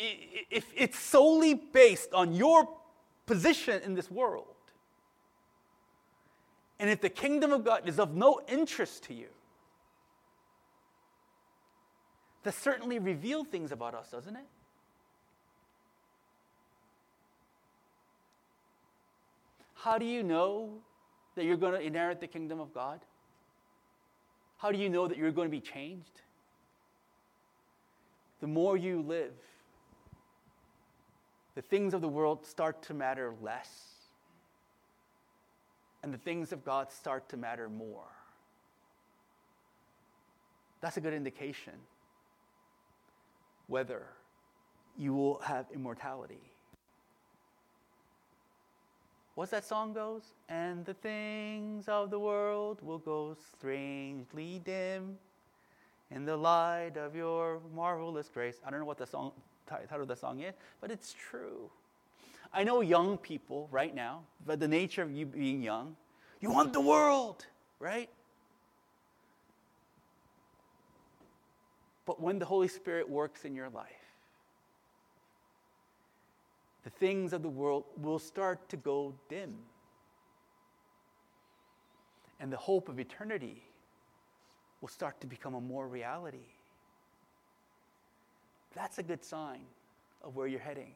if 0.50 0.66
it's 0.76 0.98
solely 0.98 1.54
based 1.54 2.12
on 2.12 2.34
your 2.34 2.68
position 3.28 3.82
in 3.84 3.94
this 3.94 4.10
world. 4.10 4.46
And 6.80 6.90
if 6.90 7.00
the 7.00 7.10
kingdom 7.10 7.54
of 7.54 7.64
God 7.64 7.88
is 7.88 8.00
of 8.00 8.16
no 8.16 8.42
interest 8.48 9.04
to 9.04 9.14
you, 9.14 9.28
that 12.44 12.56
certainly 12.56 12.98
reveals 12.98 13.48
things 13.48 13.72
about 13.72 13.94
us, 13.94 14.10
doesn't 14.10 14.36
it? 14.36 14.46
How 19.76 20.00
do 20.00 20.06
you 20.06 20.24
know 20.24 20.72
that 21.36 21.46
you're 21.46 21.56
going 21.56 21.74
to 21.74 21.82
inherit 21.82 22.20
the 22.20 22.28
kingdom 22.28 22.60
of 22.60 22.74
God? 22.74 23.00
How 24.58 24.72
do 24.72 24.78
you 24.80 24.90
know 24.90 25.08
that 25.08 25.18
you're 25.18 25.32
going 25.32 25.48
to 25.48 25.56
be 25.56 25.62
changed? 25.62 26.22
The 28.42 28.48
more 28.48 28.76
you 28.76 29.02
live, 29.02 29.34
the 31.58 31.64
things 31.64 31.96
of 31.96 32.02
the 32.02 32.08
world 32.08 32.46
start 32.46 32.84
to 32.84 32.94
matter 32.94 33.34
less, 33.42 33.72
and 36.04 36.14
the 36.14 36.18
things 36.20 36.52
of 36.52 36.64
God 36.64 36.92
start 36.92 37.28
to 37.30 37.36
matter 37.36 37.68
more. 37.68 38.12
That's 40.82 40.98
a 40.98 41.02
good 41.02 41.16
indication 41.16 41.74
whether 43.66 44.06
you 45.00 45.16
will 45.16 45.40
have 45.40 45.66
immortality. 45.74 46.44
What's 49.34 49.50
that 49.50 49.66
song 49.66 49.94
goes? 49.94 50.34
And 50.50 50.86
the 50.86 50.94
things 50.94 51.88
of 51.88 52.12
the 52.12 52.20
world 52.20 52.84
will 52.84 53.00
go 53.00 53.36
strangely 53.58 54.62
dim 54.64 55.18
in 56.12 56.24
the 56.24 56.38
light 56.38 56.98
of 56.98 57.16
your 57.16 57.62
marvelous 57.74 58.30
grace. 58.30 58.60
I 58.64 58.70
don't 58.70 58.80
know 58.80 58.86
what 58.86 59.00
the 59.00 59.08
song 59.08 59.32
title 59.68 60.02
of 60.02 60.08
the 60.08 60.16
song 60.16 60.40
is, 60.40 60.54
but 60.82 60.92
it's 60.92 61.14
true. 61.14 61.70
I 62.54 62.64
know 62.64 62.82
young 62.82 63.18
people 63.18 63.68
right 63.72 63.94
now, 63.94 64.22
but 64.46 64.60
the 64.60 64.68
nature 64.68 65.02
of 65.02 65.12
you 65.12 65.26
being 65.26 65.62
young, 65.62 65.96
you 66.40 66.52
want 66.52 66.74
the 66.74 66.82
world, 66.82 67.46
right? 67.80 68.10
But 72.06 72.22
when 72.22 72.40
the 72.40 72.46
Holy 72.46 72.70
Spirit 72.70 73.10
works 73.10 73.44
in 73.44 73.54
your 73.54 73.70
life, 73.70 73.86
the 76.86 76.90
things 76.90 77.34
of 77.34 77.42
the 77.42 77.50
world 77.50 77.84
will 78.02 78.18
start 78.18 78.70
to 78.70 78.78
go 78.78 79.14
dim. 79.28 79.54
And 82.40 82.52
the 82.54 82.58
hope 82.58 82.88
of 82.88 82.98
eternity 82.98 83.62
will 84.80 84.88
start 84.88 85.20
to 85.20 85.28
become 85.28 85.54
a 85.54 85.60
more 85.60 85.86
reality. 85.86 86.46
That's 88.76 88.98
a 88.98 89.04
good 89.04 89.24
sign 89.24 89.62
of 90.24 90.36
where 90.36 90.48
you're 90.48 90.60
heading. 90.60 90.94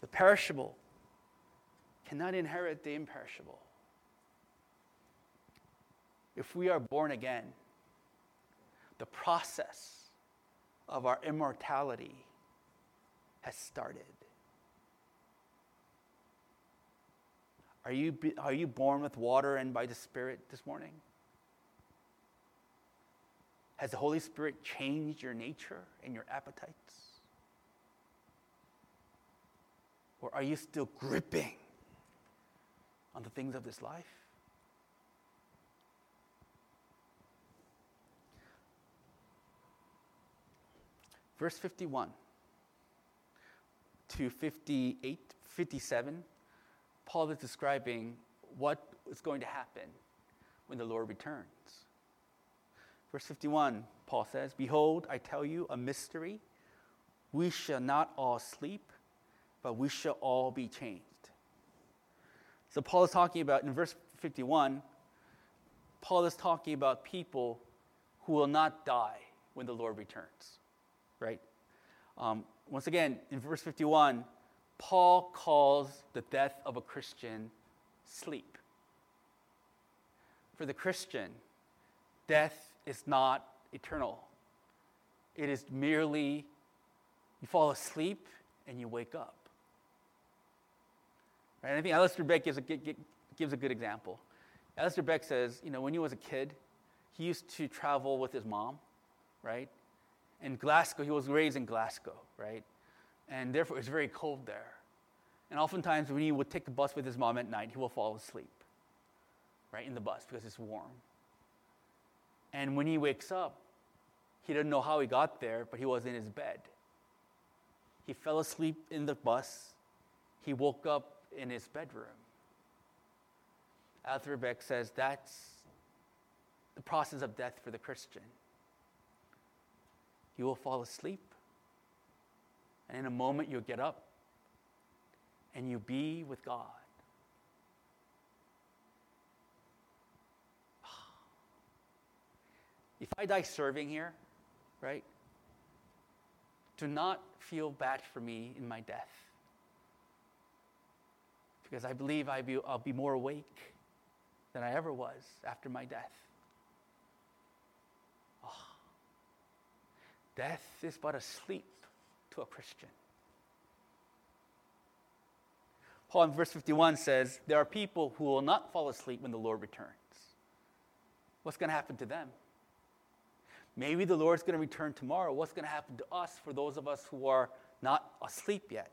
The 0.00 0.06
perishable 0.06 0.76
cannot 2.08 2.34
inherit 2.34 2.82
the 2.82 2.94
imperishable. 2.94 3.58
If 6.36 6.56
we 6.56 6.68
are 6.68 6.80
born 6.80 7.10
again, 7.10 7.44
the 8.98 9.06
process 9.06 10.10
of 10.88 11.06
our 11.06 11.18
immortality 11.22 12.24
has 13.42 13.54
started. 13.54 14.02
Are 17.84 17.92
you, 17.92 18.14
are 18.38 18.52
you 18.52 18.66
born 18.66 19.00
with 19.00 19.16
water 19.16 19.56
and 19.56 19.72
by 19.72 19.86
the 19.86 19.94
Spirit 19.94 20.40
this 20.50 20.66
morning? 20.66 20.92
Has 23.80 23.92
the 23.92 23.96
Holy 23.96 24.20
Spirit 24.20 24.62
changed 24.62 25.22
your 25.22 25.32
nature 25.32 25.80
and 26.04 26.12
your 26.12 26.26
appetites? 26.30 26.74
Or 30.20 30.28
are 30.34 30.42
you 30.42 30.54
still 30.54 30.90
gripping 30.98 31.54
on 33.14 33.22
the 33.22 33.30
things 33.30 33.54
of 33.54 33.64
this 33.64 33.80
life? 33.80 34.04
Verse 41.38 41.56
51 41.56 42.10
to 44.08 44.28
58, 44.28 45.34
57 45.42 46.22
Paul 47.06 47.30
is 47.30 47.38
describing 47.38 48.18
what 48.58 48.92
is 49.10 49.22
going 49.22 49.40
to 49.40 49.46
happen 49.46 49.88
when 50.66 50.76
the 50.76 50.84
Lord 50.84 51.08
returns. 51.08 51.46
Verse 53.12 53.24
51, 53.24 53.84
Paul 54.06 54.26
says, 54.30 54.52
Behold, 54.56 55.06
I 55.10 55.18
tell 55.18 55.44
you 55.44 55.66
a 55.70 55.76
mystery. 55.76 56.38
We 57.32 57.50
shall 57.50 57.80
not 57.80 58.12
all 58.16 58.38
sleep, 58.38 58.92
but 59.62 59.74
we 59.74 59.88
shall 59.88 60.16
all 60.20 60.50
be 60.50 60.68
changed. 60.68 61.04
So, 62.70 62.80
Paul 62.80 63.04
is 63.04 63.10
talking 63.10 63.42
about, 63.42 63.64
in 63.64 63.72
verse 63.72 63.94
51, 64.18 64.82
Paul 66.00 66.24
is 66.24 66.34
talking 66.34 66.74
about 66.74 67.04
people 67.04 67.58
who 68.22 68.32
will 68.32 68.46
not 68.46 68.86
die 68.86 69.18
when 69.54 69.66
the 69.66 69.74
Lord 69.74 69.98
returns, 69.98 70.58
right? 71.18 71.40
Um, 72.16 72.44
once 72.68 72.86
again, 72.86 73.18
in 73.30 73.40
verse 73.40 73.60
51, 73.60 74.24
Paul 74.78 75.30
calls 75.34 76.04
the 76.12 76.22
death 76.30 76.54
of 76.64 76.76
a 76.76 76.80
Christian 76.80 77.50
sleep. 78.06 78.56
For 80.56 80.64
the 80.64 80.74
Christian, 80.74 81.30
death 82.28 82.69
is 82.86 83.02
not 83.06 83.46
eternal. 83.72 84.20
It 85.36 85.48
is 85.48 85.64
merely 85.70 86.46
you 87.40 87.48
fall 87.48 87.70
asleep 87.70 88.26
and 88.66 88.78
you 88.78 88.88
wake 88.88 89.14
up. 89.14 89.34
Right? 91.62 91.76
I 91.76 91.82
think 91.82 91.94
Alistair 91.94 92.24
Begg 92.24 92.44
gives 92.44 92.58
a, 92.58 92.62
gives 93.36 93.52
a 93.52 93.56
good 93.56 93.70
example. 93.70 94.18
Alistair 94.76 95.04
Begg 95.04 95.24
says, 95.24 95.60
you 95.64 95.70
know, 95.70 95.80
when 95.80 95.92
he 95.92 95.98
was 95.98 96.12
a 96.12 96.16
kid, 96.16 96.54
he 97.16 97.24
used 97.24 97.48
to 97.56 97.68
travel 97.68 98.18
with 98.18 98.32
his 98.32 98.44
mom, 98.44 98.78
right? 99.42 99.68
In 100.42 100.56
Glasgow, 100.56 101.04
he 101.04 101.10
was 101.10 101.28
raised 101.28 101.56
in 101.56 101.66
Glasgow, 101.66 102.14
right? 102.38 102.64
and 103.30 103.54
therefore 103.54 103.78
it's 103.78 103.88
very 103.88 104.08
cold 104.08 104.44
there. 104.44 104.72
And 105.50 105.58
oftentimes, 105.58 106.10
when 106.10 106.22
he 106.22 106.32
would 106.32 106.50
take 106.50 106.64
the 106.64 106.70
bus 106.70 106.94
with 106.94 107.04
his 107.04 107.16
mom 107.16 107.38
at 107.38 107.48
night, 107.48 107.70
he 107.72 107.78
will 107.78 107.88
fall 107.88 108.14
asleep, 108.14 108.50
right, 109.72 109.86
in 109.86 109.94
the 109.94 110.00
bus 110.00 110.24
because 110.28 110.44
it's 110.44 110.58
warm. 110.58 110.90
And 112.52 112.76
when 112.76 112.86
he 112.86 112.98
wakes 112.98 113.30
up, 113.30 113.60
he 114.46 114.52
doesn't 114.52 114.70
know 114.70 114.80
how 114.80 115.00
he 115.00 115.06
got 115.06 115.40
there, 115.40 115.66
but 115.70 115.78
he 115.78 115.86
was 115.86 116.06
in 116.06 116.14
his 116.14 116.28
bed. 116.28 116.60
He 118.06 118.12
fell 118.12 118.40
asleep 118.40 118.76
in 118.90 119.06
the 119.06 119.14
bus. 119.14 119.74
He 120.42 120.52
woke 120.52 120.86
up 120.86 121.22
in 121.36 121.50
his 121.50 121.68
bedroom. 121.68 122.06
Begg 124.40 124.62
says 124.62 124.90
that's 124.94 125.50
the 126.74 126.82
process 126.82 127.22
of 127.22 127.36
death 127.36 127.60
for 127.62 127.70
the 127.70 127.78
Christian. 127.78 128.22
You 130.36 130.46
will 130.46 130.54
fall 130.56 130.82
asleep 130.82 131.20
and 132.90 132.98
in 132.98 133.06
a 133.06 133.10
moment, 133.10 133.48
you'll 133.50 133.60
get 133.60 133.78
up 133.78 134.02
and 135.54 135.70
you 135.70 135.78
be 135.78 136.24
with 136.24 136.44
God. 136.44 136.66
If 143.00 143.08
I 143.16 143.26
die 143.26 143.42
serving 143.42 143.88
here, 143.88 144.12
right, 144.80 145.02
do 146.76 146.86
not 146.86 147.20
feel 147.38 147.70
bad 147.70 148.02
for 148.12 148.20
me 148.20 148.54
in 148.56 148.68
my 148.68 148.80
death. 148.80 149.08
Because 151.62 151.84
I 151.84 151.92
believe 151.92 152.28
I 152.28 152.42
be, 152.42 152.58
I'll 152.66 152.78
be 152.78 152.92
more 152.92 153.12
awake 153.12 153.56
than 154.52 154.62
I 154.62 154.72
ever 154.72 154.92
was 154.92 155.22
after 155.46 155.68
my 155.68 155.84
death. 155.84 156.12
Oh. 158.44 158.66
Death 160.36 160.64
is 160.82 160.98
but 161.00 161.14
a 161.14 161.20
sleep 161.20 161.64
to 162.32 162.42
a 162.42 162.46
Christian. 162.46 162.88
Paul 166.10 166.24
in 166.24 166.32
verse 166.32 166.50
51 166.50 166.96
says, 166.96 167.40
There 167.46 167.58
are 167.58 167.64
people 167.64 168.14
who 168.18 168.24
will 168.24 168.42
not 168.42 168.72
fall 168.72 168.88
asleep 168.88 169.22
when 169.22 169.30
the 169.30 169.38
Lord 169.38 169.62
returns. 169.62 169.90
What's 171.44 171.56
going 171.56 171.68
to 171.68 171.74
happen 171.74 171.96
to 171.98 172.06
them? 172.06 172.28
Maybe 173.76 174.04
the 174.04 174.16
Lord's 174.16 174.42
going 174.42 174.54
to 174.54 174.58
return 174.58 174.92
tomorrow. 174.92 175.32
What's 175.32 175.52
going 175.52 175.64
to 175.64 175.70
happen 175.70 175.96
to 175.98 176.04
us 176.12 176.32
for 176.44 176.52
those 176.52 176.76
of 176.76 176.88
us 176.88 177.04
who 177.10 177.26
are 177.28 177.50
not 177.82 178.04
asleep 178.24 178.70
yet? 178.70 178.90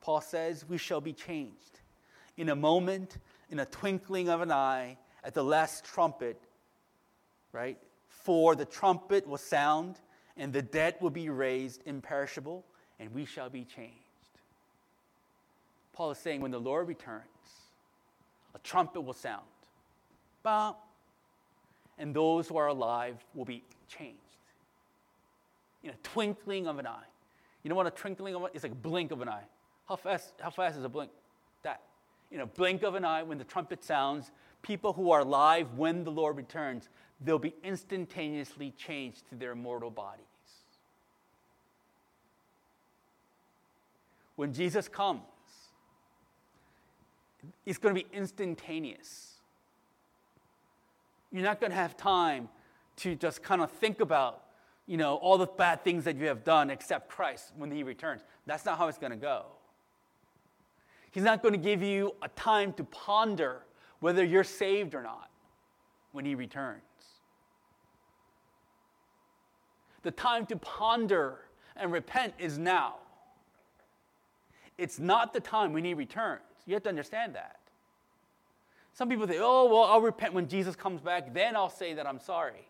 Paul 0.00 0.20
says, 0.20 0.64
We 0.68 0.78
shall 0.78 1.00
be 1.00 1.12
changed. 1.12 1.80
In 2.36 2.48
a 2.48 2.56
moment, 2.56 3.18
in 3.50 3.58
a 3.58 3.66
twinkling 3.66 4.28
of 4.28 4.40
an 4.40 4.50
eye, 4.50 4.96
at 5.22 5.34
the 5.34 5.44
last 5.44 5.84
trumpet, 5.84 6.40
right? 7.52 7.78
For 8.08 8.54
the 8.54 8.64
trumpet 8.64 9.26
will 9.26 9.36
sound, 9.36 9.96
and 10.36 10.52
the 10.52 10.62
dead 10.62 10.96
will 11.00 11.10
be 11.10 11.28
raised 11.28 11.82
imperishable, 11.84 12.64
and 12.98 13.12
we 13.14 13.24
shall 13.24 13.50
be 13.50 13.64
changed. 13.64 13.94
Paul 15.92 16.12
is 16.12 16.18
saying 16.18 16.40
when 16.40 16.50
the 16.50 16.60
Lord 16.60 16.88
returns, 16.88 17.24
a 18.54 18.58
trumpet 18.60 19.02
will 19.02 19.12
sound. 19.12 19.44
Bah, 20.42 20.74
and 22.00 22.14
those 22.14 22.48
who 22.48 22.56
are 22.56 22.68
alive 22.68 23.16
will 23.34 23.44
be 23.44 23.62
changed. 23.86 24.16
In 25.84 25.90
a 25.90 25.96
twinkling 26.02 26.66
of 26.66 26.78
an 26.78 26.86
eye. 26.86 27.04
You 27.62 27.68
know 27.68 27.76
what 27.76 27.86
a 27.86 27.90
twinkling 27.90 28.34
of 28.34 28.42
an 28.42 28.48
eye 28.48 28.50
It's 28.54 28.64
like 28.64 28.72
a 28.72 28.74
blink 28.74 29.12
of 29.12 29.20
an 29.20 29.28
eye. 29.28 29.44
How 29.86 29.96
fast, 29.96 30.32
how 30.40 30.50
fast 30.50 30.78
is 30.78 30.84
a 30.84 30.88
blink? 30.88 31.10
That. 31.62 31.82
In 32.32 32.40
a 32.40 32.46
blink 32.46 32.82
of 32.82 32.94
an 32.94 33.04
eye, 33.04 33.22
when 33.22 33.38
the 33.38 33.44
trumpet 33.44 33.84
sounds, 33.84 34.32
people 34.62 34.94
who 34.94 35.10
are 35.10 35.20
alive 35.20 35.68
when 35.76 36.02
the 36.02 36.10
Lord 36.10 36.36
returns, 36.36 36.88
they'll 37.20 37.38
be 37.38 37.54
instantaneously 37.62 38.72
changed 38.78 39.28
to 39.28 39.34
their 39.34 39.54
mortal 39.54 39.90
bodies. 39.90 40.24
When 44.36 44.54
Jesus 44.54 44.88
comes, 44.88 45.20
it's 47.66 47.78
going 47.78 47.94
to 47.94 48.00
be 48.02 48.06
instantaneous. 48.16 49.29
You're 51.32 51.42
not 51.42 51.60
going 51.60 51.70
to 51.70 51.76
have 51.76 51.96
time 51.96 52.48
to 52.96 53.14
just 53.14 53.42
kind 53.42 53.60
of 53.60 53.70
think 53.70 54.00
about, 54.00 54.42
you 54.86 54.96
know, 54.96 55.16
all 55.16 55.38
the 55.38 55.46
bad 55.46 55.84
things 55.84 56.04
that 56.04 56.16
you 56.16 56.26
have 56.26 56.44
done 56.44 56.70
except 56.70 57.08
Christ 57.08 57.52
when 57.56 57.70
he 57.70 57.82
returns. 57.82 58.22
That's 58.46 58.64
not 58.64 58.78
how 58.78 58.88
it's 58.88 58.98
going 58.98 59.12
to 59.12 59.18
go. 59.18 59.46
He's 61.10 61.22
not 61.24 61.42
going 61.42 61.54
to 61.54 61.60
give 61.60 61.82
you 61.82 62.14
a 62.22 62.28
time 62.28 62.72
to 62.74 62.84
ponder 62.84 63.62
whether 64.00 64.24
you're 64.24 64.44
saved 64.44 64.94
or 64.94 65.02
not 65.02 65.30
when 66.12 66.24
he 66.24 66.34
returns. 66.34 66.82
The 70.02 70.10
time 70.10 70.46
to 70.46 70.56
ponder 70.56 71.38
and 71.76 71.92
repent 71.92 72.34
is 72.38 72.58
now. 72.58 72.96
It's 74.78 74.98
not 74.98 75.32
the 75.32 75.40
time 75.40 75.72
when 75.72 75.84
he 75.84 75.94
returns. 75.94 76.40
You 76.66 76.74
have 76.74 76.82
to 76.84 76.88
understand 76.88 77.34
that. 77.34 77.59
Some 78.94 79.08
people 79.08 79.26
say, 79.26 79.38
oh, 79.38 79.66
well, 79.66 79.84
I'll 79.84 80.00
repent 80.00 80.34
when 80.34 80.48
Jesus 80.48 80.76
comes 80.76 81.00
back, 81.00 81.32
then 81.32 81.56
I'll 81.56 81.70
say 81.70 81.94
that 81.94 82.06
I'm 82.06 82.20
sorry. 82.20 82.66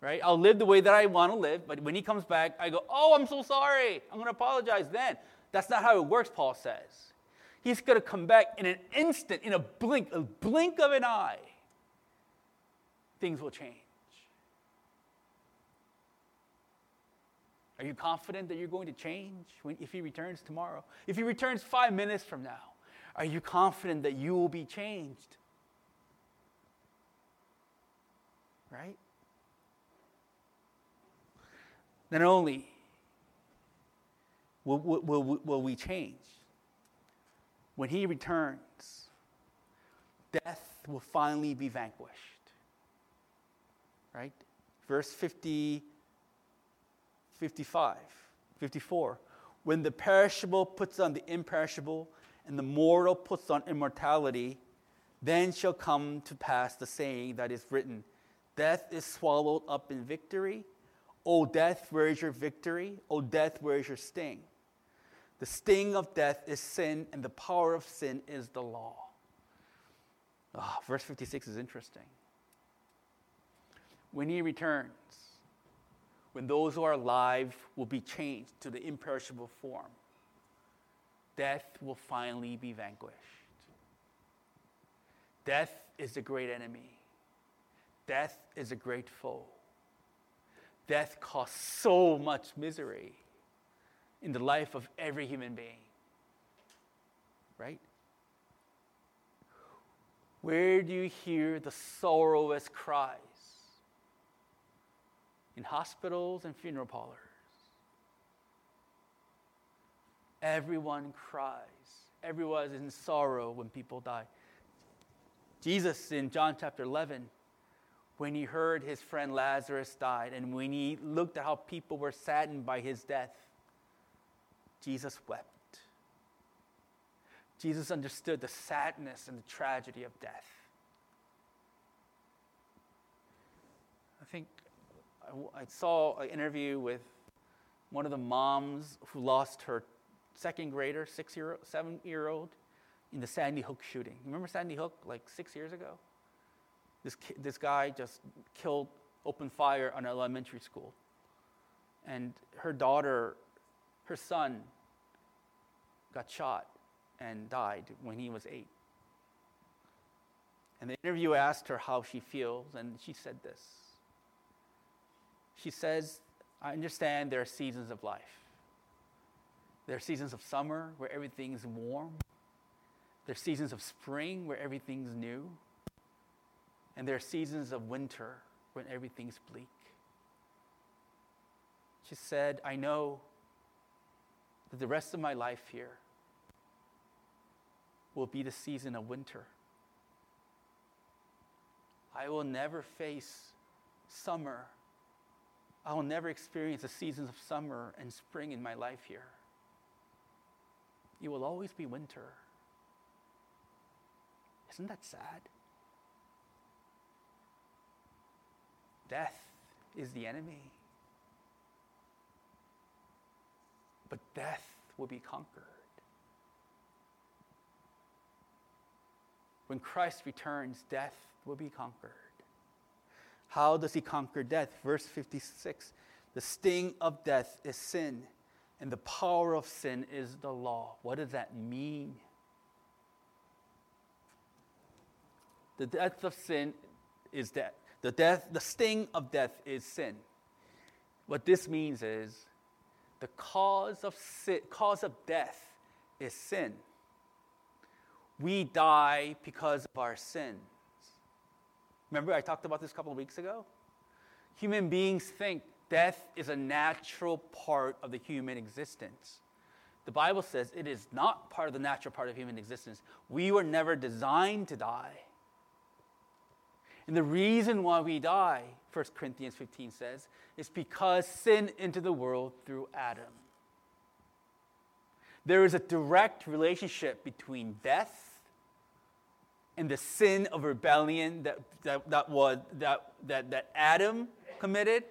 Right? 0.00 0.20
I'll 0.22 0.38
live 0.38 0.58
the 0.58 0.66
way 0.66 0.80
that 0.80 0.94
I 0.94 1.06
want 1.06 1.32
to 1.32 1.38
live, 1.38 1.66
but 1.66 1.80
when 1.80 1.94
he 1.94 2.02
comes 2.02 2.24
back, 2.24 2.54
I 2.60 2.70
go, 2.70 2.84
oh, 2.88 3.14
I'm 3.14 3.26
so 3.26 3.42
sorry. 3.42 4.02
I'm 4.10 4.18
going 4.18 4.26
to 4.26 4.30
apologize 4.30 4.88
then. 4.90 5.16
That's 5.52 5.70
not 5.70 5.82
how 5.82 5.96
it 5.96 6.04
works, 6.04 6.30
Paul 6.32 6.54
says. 6.54 7.12
He's 7.62 7.80
going 7.80 7.96
to 7.96 8.06
come 8.06 8.26
back 8.26 8.54
in 8.58 8.66
an 8.66 8.76
instant, 8.94 9.42
in 9.42 9.52
a 9.54 9.58
blink, 9.58 10.08
a 10.12 10.20
blink 10.20 10.78
of 10.78 10.92
an 10.92 11.04
eye. 11.04 11.38
Things 13.20 13.40
will 13.40 13.50
change. 13.50 13.74
Are 17.78 17.84
you 17.84 17.94
confident 17.94 18.48
that 18.48 18.56
you're 18.56 18.68
going 18.68 18.86
to 18.86 18.92
change 18.92 19.46
when, 19.62 19.76
if 19.80 19.92
he 19.92 20.00
returns 20.00 20.40
tomorrow? 20.40 20.84
If 21.06 21.16
he 21.16 21.22
returns 21.22 21.62
five 21.62 21.92
minutes 21.92 22.24
from 22.24 22.42
now, 22.42 22.72
are 23.16 23.24
you 23.24 23.40
confident 23.40 24.02
that 24.02 24.12
you 24.12 24.34
will 24.34 24.48
be 24.48 24.64
changed? 24.64 25.36
Right? 28.70 28.96
Not 32.10 32.22
only 32.22 32.68
will, 34.64 34.78
will, 34.78 35.40
will, 35.44 35.62
we 35.62 35.74
change, 35.74 36.20
when 37.76 37.88
he 37.88 38.06
returns, 38.06 39.08
death 40.32 40.78
will 40.86 41.00
finally 41.00 41.54
be 41.54 41.68
vanquished. 41.68 42.12
Right? 44.14 44.32
Verse 44.86 45.10
50, 45.10 45.82
55, 47.38 47.96
54. 48.58 49.18
When 49.64 49.82
the 49.82 49.90
perishable 49.90 50.64
puts 50.64 51.00
on 51.00 51.12
the 51.12 51.22
imperishable, 51.26 52.08
and 52.46 52.58
the 52.58 52.62
mortal 52.62 53.14
puts 53.14 53.50
on 53.50 53.62
immortality, 53.66 54.58
then 55.22 55.52
shall 55.52 55.72
come 55.72 56.20
to 56.22 56.34
pass 56.34 56.76
the 56.76 56.86
saying 56.86 57.36
that 57.36 57.50
is 57.50 57.64
written 57.70 58.04
Death 58.54 58.84
is 58.90 59.04
swallowed 59.04 59.62
up 59.68 59.90
in 59.90 60.02
victory. 60.04 60.64
O 61.26 61.44
death, 61.44 61.88
where 61.90 62.06
is 62.06 62.22
your 62.22 62.30
victory? 62.30 63.00
O 63.10 63.20
death, 63.20 63.60
where 63.60 63.76
is 63.76 63.88
your 63.88 63.96
sting? 63.96 64.40
The 65.38 65.46
sting 65.46 65.94
of 65.94 66.14
death 66.14 66.44
is 66.46 66.60
sin, 66.60 67.06
and 67.12 67.22
the 67.22 67.28
power 67.28 67.74
of 67.74 67.84
sin 67.84 68.22
is 68.26 68.48
the 68.48 68.62
law. 68.62 68.96
Oh, 70.54 70.76
verse 70.86 71.02
56 71.02 71.48
is 71.48 71.56
interesting. 71.58 72.02
When 74.12 74.30
he 74.30 74.40
returns, 74.40 74.92
when 76.32 76.46
those 76.46 76.74
who 76.74 76.84
are 76.84 76.92
alive 76.92 77.54
will 77.76 77.86
be 77.86 78.00
changed 78.00 78.58
to 78.60 78.70
the 78.70 78.82
imperishable 78.82 79.50
form, 79.60 79.90
death 81.36 81.64
will 81.80 81.94
finally 81.94 82.56
be 82.56 82.72
vanquished. 82.72 83.14
Death 85.44 85.72
is 85.98 86.12
the 86.12 86.20
great 86.20 86.50
enemy. 86.50 86.98
Death 88.06 88.38
is 88.56 88.72
a 88.72 88.76
great 88.76 89.08
foe. 89.08 89.44
Death 90.86 91.18
causes 91.20 91.54
so 91.54 92.18
much 92.18 92.48
misery 92.56 93.12
in 94.22 94.32
the 94.32 94.38
life 94.38 94.74
of 94.74 94.88
every 94.98 95.26
human 95.26 95.54
being. 95.54 95.78
Right? 97.58 97.80
Where 100.42 100.82
do 100.82 100.92
you 100.92 101.08
hear 101.24 101.58
the 101.58 101.70
sorrowless 101.70 102.68
cries? 102.68 103.16
In 105.56 105.64
hospitals 105.64 106.44
and 106.44 106.54
funeral 106.54 106.86
parlors. 106.86 107.25
Everyone 110.42 111.12
cries. 111.12 111.60
Everyone 112.22 112.64
is 112.64 112.72
in 112.72 112.90
sorrow 112.90 113.50
when 113.50 113.68
people 113.68 114.00
die. 114.00 114.24
Jesus 115.62 116.12
in 116.12 116.30
John 116.30 116.56
chapter 116.58 116.82
11, 116.82 117.28
when 118.18 118.34
he 118.34 118.44
heard 118.44 118.82
his 118.82 119.00
friend 119.00 119.34
Lazarus 119.34 119.96
died, 119.98 120.32
and 120.32 120.54
when 120.54 120.72
he 120.72 120.98
looked 121.02 121.36
at 121.36 121.44
how 121.44 121.56
people 121.56 121.98
were 121.98 122.12
saddened 122.12 122.64
by 122.64 122.80
his 122.80 123.02
death, 123.02 123.34
Jesus 124.82 125.18
wept. 125.26 125.44
Jesus 127.58 127.90
understood 127.90 128.40
the 128.40 128.48
sadness 128.48 129.28
and 129.28 129.38
the 129.38 129.48
tragedy 129.48 130.04
of 130.04 130.18
death. 130.20 130.46
I 134.20 134.24
think 134.24 134.46
I, 135.54 135.64
saw 135.66 136.18
an 136.18 136.28
interview 136.28 136.78
with 136.78 137.00
one 137.90 138.04
of 138.04 138.10
the 138.10 138.18
moms 138.18 138.98
who 139.08 139.20
lost 139.20 139.62
her 139.62 139.84
second 140.36 140.70
grader, 140.70 141.06
six 141.06 141.36
year, 141.36 141.58
seven 141.64 141.98
year 142.04 142.28
old, 142.28 142.50
in 143.12 143.20
the 143.20 143.26
Sandy 143.26 143.62
Hook 143.62 143.82
shooting. 143.82 144.16
Remember 144.24 144.46
Sandy 144.46 144.74
Hook 144.74 144.92
like 145.06 145.28
six 145.28 145.56
years 145.56 145.72
ago? 145.72 145.98
This, 147.02 147.16
this 147.40 147.58
guy 147.58 147.90
just 147.90 148.20
killed, 148.54 148.88
opened 149.24 149.52
fire 149.52 149.92
on 149.96 150.04
an 150.04 150.10
elementary 150.10 150.60
school. 150.60 150.92
And 152.06 152.34
her 152.56 152.72
daughter, 152.72 153.36
her 154.04 154.16
son, 154.16 154.62
got 156.14 156.30
shot 156.30 156.66
and 157.20 157.48
died 157.48 157.84
when 158.02 158.18
he 158.18 158.30
was 158.30 158.46
eight. 158.50 158.68
And 160.80 160.90
the 160.90 160.96
interview 161.02 161.34
asked 161.34 161.68
her 161.68 161.78
how 161.78 162.02
she 162.02 162.20
feels, 162.20 162.66
and 162.74 162.98
she 163.02 163.12
said 163.12 163.36
this. 163.42 163.60
She 165.56 165.70
says, 165.70 166.20
I 166.60 166.72
understand 166.72 167.30
there 167.30 167.40
are 167.40 167.46
seasons 167.46 167.90
of 167.90 168.02
life. 168.04 168.45
There 169.86 169.96
are 169.96 170.00
seasons 170.00 170.32
of 170.32 170.42
summer 170.42 170.92
where 170.98 171.12
everything's 171.12 171.64
warm. 171.64 172.14
There 173.26 173.32
are 173.32 173.36
seasons 173.36 173.72
of 173.72 173.80
spring 173.80 174.46
where 174.46 174.58
everything's 174.58 175.14
new. 175.14 175.48
And 176.96 177.06
there 177.06 177.14
are 177.14 177.20
seasons 177.20 177.72
of 177.72 177.88
winter 177.88 178.38
when 178.72 178.84
everything's 178.92 179.38
bleak. 179.50 179.68
She 182.08 182.14
said, 182.14 182.60
I 182.64 182.76
know 182.76 183.20
that 184.70 184.80
the 184.80 184.86
rest 184.86 185.14
of 185.14 185.20
my 185.20 185.34
life 185.34 185.62
here 185.70 185.98
will 188.14 188.26
be 188.26 188.42
the 188.42 188.50
season 188.50 188.96
of 188.96 189.08
winter. 189.08 189.44
I 192.18 192.28
will 192.28 192.44
never 192.44 192.82
face 192.82 193.52
summer. 194.08 194.66
I 195.84 195.92
will 195.94 196.02
never 196.02 196.28
experience 196.28 196.82
the 196.82 196.88
seasons 196.88 197.28
of 197.28 197.36
summer 197.46 197.94
and 198.00 198.12
spring 198.12 198.52
in 198.52 198.62
my 198.62 198.74
life 198.74 199.00
here. 199.06 199.26
It 201.22 201.28
will 201.28 201.44
always 201.44 201.72
be 201.72 201.86
winter. 201.86 202.34
Isn't 204.72 204.88
that 204.88 205.04
sad? 205.04 205.40
Death 209.08 209.40
is 209.96 210.10
the 210.12 210.26
enemy. 210.26 210.60
But 214.10 214.18
death 214.34 214.62
will 214.98 215.06
be 215.06 215.18
conquered. 215.18 215.64
When 219.68 219.80
Christ 219.80 220.22
returns, 220.26 220.84
death 220.90 221.14
will 221.44 221.56
be 221.56 221.70
conquered. 221.70 222.12
How 223.48 223.76
does 223.76 223.94
he 223.94 224.00
conquer 224.00 224.42
death? 224.42 224.68
Verse 224.84 225.06
56 225.06 225.92
The 226.34 226.40
sting 226.40 226.94
of 227.00 227.24
death 227.24 227.56
is 227.64 227.76
sin 227.76 228.24
and 228.80 228.90
the 228.90 228.98
power 228.98 229.54
of 229.54 229.66
sin 229.66 230.06
is 230.12 230.36
the 230.40 230.52
law. 230.52 230.96
What 231.02 231.16
does 231.16 231.30
that 231.30 231.56
mean? 231.56 232.14
The 235.78 235.86
death 235.86 236.24
of 236.24 236.34
sin 236.34 236.74
is 237.32 237.50
death. 237.50 237.72
The 238.02 238.12
death, 238.12 238.46
the 238.52 238.60
sting 238.60 239.08
of 239.14 239.30
death 239.30 239.52
is 239.64 239.84
sin. 239.84 240.16
What 241.26 241.44
this 241.44 241.68
means 241.68 242.02
is 242.02 242.46
the 243.20 243.28
cause 243.36 244.04
of 244.04 244.14
sin, 244.14 244.60
cause 244.70 245.02
of 245.02 245.12
death 245.26 245.58
is 246.20 246.32
sin. 246.32 246.74
We 248.38 248.64
die 248.64 249.36
because 249.42 249.86
of 249.86 249.98
our 249.98 250.16
sins. 250.16 250.60
Remember, 252.10 252.32
I 252.32 252.42
talked 252.42 252.64
about 252.64 252.80
this 252.80 252.92
a 252.92 252.94
couple 252.94 253.12
of 253.12 253.18
weeks 253.18 253.38
ago? 253.38 253.64
Human 254.56 254.88
beings 254.88 255.24
think 255.24 255.62
death 255.88 256.24
is 256.36 256.48
a 256.48 256.56
natural 256.56 257.38
part 257.38 257.96
of 258.02 258.10
the 258.10 258.18
human 258.18 258.56
existence. 258.58 259.38
The 260.04 260.12
Bible 260.12 260.42
says 260.42 260.72
it 260.74 260.86
is 260.86 261.08
not 261.12 261.50
part 261.50 261.68
of 261.68 261.72
the 261.72 261.80
natural 261.80 262.12
part 262.12 262.28
of 262.28 262.36
human 262.36 262.58
existence. 262.58 263.02
We 263.28 263.50
were 263.50 263.64
never 263.64 263.96
designed 263.96 264.68
to 264.68 264.76
die. 264.76 265.12
And 267.06 267.16
the 267.16 267.22
reason 267.22 267.82
why 267.82 268.00
we 268.00 268.18
die, 268.18 268.62
1 268.92 269.04
Corinthians 269.14 269.54
15 269.54 269.90
says, 269.92 270.28
is 270.56 270.68
because 270.68 271.26
sin 271.26 271.70
entered 271.78 272.04
the 272.04 272.12
world 272.12 272.52
through 272.64 272.88
Adam. 272.94 273.24
There 275.44 275.64
is 275.64 275.74
a 275.74 275.78
direct 275.78 276.46
relationship 276.46 277.22
between 277.22 277.76
death 277.84 278.40
and 279.76 279.88
the 279.88 279.96
sin 279.96 280.48
of 280.52 280.64
rebellion 280.64 281.44
that, 281.44 281.58
that, 281.82 282.10
that, 282.10 282.28
was, 282.28 282.58
that, 282.78 283.12
that, 283.26 283.50
that 283.50 283.70
Adam 283.74 284.28
committed 284.58 285.04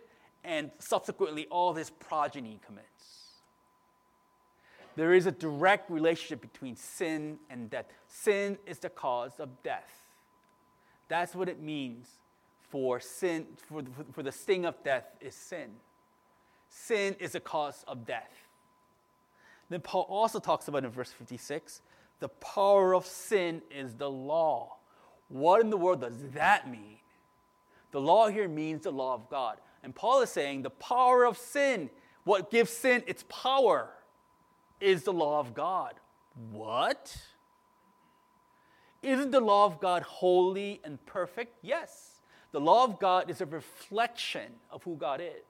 and 0.45 0.71
subsequently 0.79 1.47
all 1.49 1.73
his 1.73 1.89
progeny 1.89 2.59
commits. 2.65 2.85
There 4.95 5.13
is 5.13 5.25
a 5.25 5.31
direct 5.31 5.89
relationship 5.89 6.41
between 6.41 6.75
sin 6.75 7.37
and 7.49 7.69
death. 7.69 7.85
Sin 8.07 8.57
is 8.65 8.79
the 8.79 8.89
cause 8.89 9.39
of 9.39 9.49
death. 9.63 10.03
That's 11.09 11.35
what 11.35 11.49
it 11.49 11.61
means 11.61 12.07
for 12.69 12.99
sin, 12.99 13.45
for, 13.67 13.83
for 14.13 14.23
the 14.23 14.31
sting 14.31 14.65
of 14.65 14.81
death 14.83 15.05
is 15.19 15.35
sin. 15.35 15.69
Sin 16.69 17.15
is 17.19 17.33
the 17.33 17.39
cause 17.39 17.83
of 17.87 18.05
death. 18.05 18.31
Then 19.69 19.81
Paul 19.81 20.05
also 20.09 20.39
talks 20.39 20.67
about 20.67 20.83
in 20.85 20.91
verse 20.91 21.11
56 21.11 21.81
the 22.19 22.29
power 22.29 22.95
of 22.95 23.05
sin 23.05 23.61
is 23.69 23.93
the 23.95 24.09
law. 24.09 24.77
What 25.27 25.61
in 25.61 25.69
the 25.69 25.77
world 25.77 26.01
does 26.01 26.17
that 26.33 26.69
mean? 26.69 26.97
The 27.91 27.99
law 27.99 28.29
here 28.29 28.47
means 28.47 28.83
the 28.83 28.91
law 28.91 29.13
of 29.13 29.29
God. 29.29 29.57
And 29.85 29.93
Paul 29.93 30.21
is 30.21 30.31
saying 30.31 30.63
the 30.63 30.71
power 30.71 31.23
of 31.23 31.37
sin, 31.37 31.91
what 32.23 32.49
gives 32.49 32.71
sin 32.71 33.03
its 33.05 33.23
power, 33.29 33.91
is 34.81 35.03
the 35.03 35.13
law 35.13 35.39
of 35.39 35.53
God. 35.53 35.93
What? 36.51 37.15
Isn't 39.03 39.29
the 39.29 39.39
law 39.39 39.65
of 39.65 39.79
God 39.79 40.01
holy 40.01 40.81
and 40.83 41.03
perfect? 41.05 41.59
Yes. 41.61 42.19
The 42.51 42.59
law 42.59 42.83
of 42.83 42.99
God 42.99 43.29
is 43.29 43.41
a 43.41 43.45
reflection 43.45 44.53
of 44.71 44.81
who 44.83 44.95
God 44.95 45.21
is. 45.21 45.45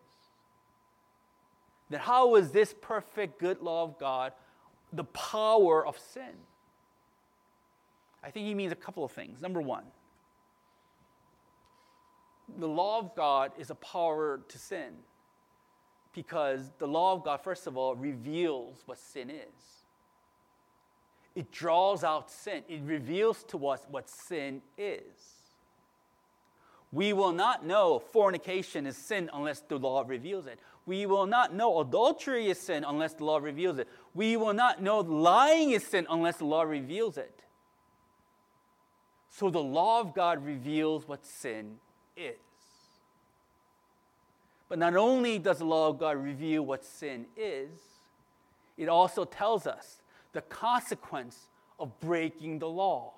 Then, 1.90 2.02
how 2.02 2.36
is 2.36 2.52
this 2.52 2.76
perfect, 2.82 3.40
good 3.40 3.62
law 3.62 3.84
of 3.84 3.98
God 3.98 4.34
the 4.92 5.06
power 5.06 5.86
of 5.88 5.98
sin? 5.98 6.34
I 8.22 8.32
think 8.32 8.48
he 8.48 8.54
means 8.54 8.74
a 8.74 8.76
couple 8.76 9.06
of 9.06 9.12
things. 9.12 9.42
Number 9.42 9.62
one, 9.62 9.86
the 12.58 12.68
law 12.68 13.00
of 13.00 13.16
God 13.16 13.52
is 13.58 13.70
a 13.70 13.76
power 13.76 14.42
to 14.48 14.58
sin 14.58 14.94
because 16.14 16.72
the 16.78 16.88
law 16.88 17.14
of 17.14 17.24
God, 17.24 17.42
first 17.42 17.68
of 17.68 17.78
all, 17.78 17.96
reveals 17.96 18.84
what 18.86 18.98
sin 18.98 19.30
is. 19.30 19.84
It 21.36 21.52
draws 21.52 22.04
out 22.04 22.32
sin, 22.32 22.64
it 22.70 22.82
reveals 22.84 23.44
to 23.46 23.68
us 23.68 23.86
what 23.90 24.10
sin 24.10 24.62
is. 24.78 25.04
We 26.94 27.12
will 27.12 27.34
not 27.34 27.66
know 27.66 28.00
fornication 28.00 28.86
is 28.86 28.96
sin 28.96 29.30
unless 29.34 29.60
the 29.60 29.78
law 29.78 30.06
reveals 30.08 30.48
it. 30.48 30.60
We 30.86 31.06
will 31.06 31.26
not 31.26 31.54
know 31.54 31.82
adultery 31.82 32.48
is 32.48 32.60
sin 32.60 32.86
unless 32.88 33.16
the 33.16 33.26
law 33.26 33.38
reveals 33.38 33.80
it. 33.80 33.90
We 34.14 34.38
will 34.38 34.54
not 34.54 34.82
know 34.82 35.00
lying 35.00 35.72
is 35.72 35.86
sin 35.86 36.08
unless 36.10 36.38
the 36.38 36.46
law 36.46 36.62
reveals 36.62 37.18
it. 37.18 37.44
So 39.30 39.50
the 39.50 39.62
law 39.62 40.00
of 40.00 40.14
God 40.14 40.46
reveals 40.46 41.06
what 41.06 41.26
sin 41.26 41.80
is. 42.18 42.36
But 44.68 44.80
not 44.80 44.96
only 44.96 45.38
does 45.40 45.60
the 45.60 45.66
law 45.66 45.90
of 45.90 46.00
God 46.00 46.18
reveal 46.18 46.64
what 46.64 46.84
sin 46.84 47.26
is, 47.38 47.70
it 48.78 48.90
also 48.90 49.26
tells 49.26 49.68
us 49.68 50.02
the 50.34 50.42
consequence 50.42 51.50
of 51.80 51.98
breaking 52.00 52.60
the 52.60 52.68
law, 52.68 53.14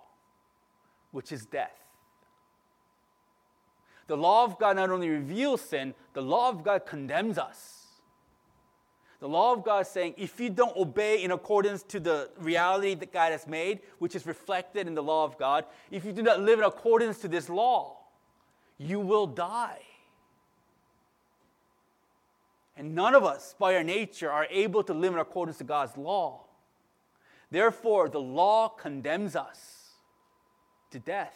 which 1.12 1.32
is 1.32 1.46
death. 1.46 1.72
The 4.08 4.18
law 4.18 4.46
of 4.46 4.58
God 4.60 4.78
not 4.78 4.90
only 4.90 5.10
reveals 5.10 5.62
sin, 5.62 5.94
the 6.14 6.22
law 6.22 6.50
of 6.50 6.64
God 6.64 6.86
condemns 6.86 7.38
us. 7.38 7.88
The 9.20 9.28
law 9.28 9.52
of 9.54 9.64
God 9.64 9.82
is 9.82 9.88
saying 9.88 10.14
if 10.18 10.40
you 10.40 10.50
don't 10.50 10.76
obey 10.78 11.24
in 11.24 11.32
accordance 11.32 11.82
to 11.84 12.00
the 12.00 12.30
reality 12.38 12.94
that 12.96 13.12
God 13.12 13.32
has 13.32 13.48
made, 13.48 13.80
which 14.00 14.16
is 14.16 14.26
reflected 14.26 14.88
in 14.88 14.94
the 14.94 15.04
law 15.04 15.26
of 15.26 15.38
God, 15.38 15.66
if 15.90 16.06
you 16.06 16.12
do 16.12 16.22
not 16.22 16.40
live 16.40 16.60
in 16.60 16.66
accordance 16.66 17.18
to 17.20 17.28
this 17.28 17.50
law, 17.50 17.98
you 18.78 19.00
will 19.00 19.28
die. 19.28 19.82
And 22.76 22.94
none 22.94 23.16
of 23.16 23.24
us, 23.24 23.56
by 23.58 23.76
our 23.76 23.84
nature, 23.84 24.32
are 24.32 24.48
able 24.52 24.84
to 24.84 24.94
live 24.94 25.14
in 25.14 25.20
accordance 25.20 25.58
to 25.58 25.64
God's 25.64 25.98
law. 25.98 26.42
Therefore, 27.50 28.08
the 28.08 28.20
law 28.20 28.68
condemns 28.68 29.36
us 29.36 29.94
to 30.92 31.00
death. 31.00 31.34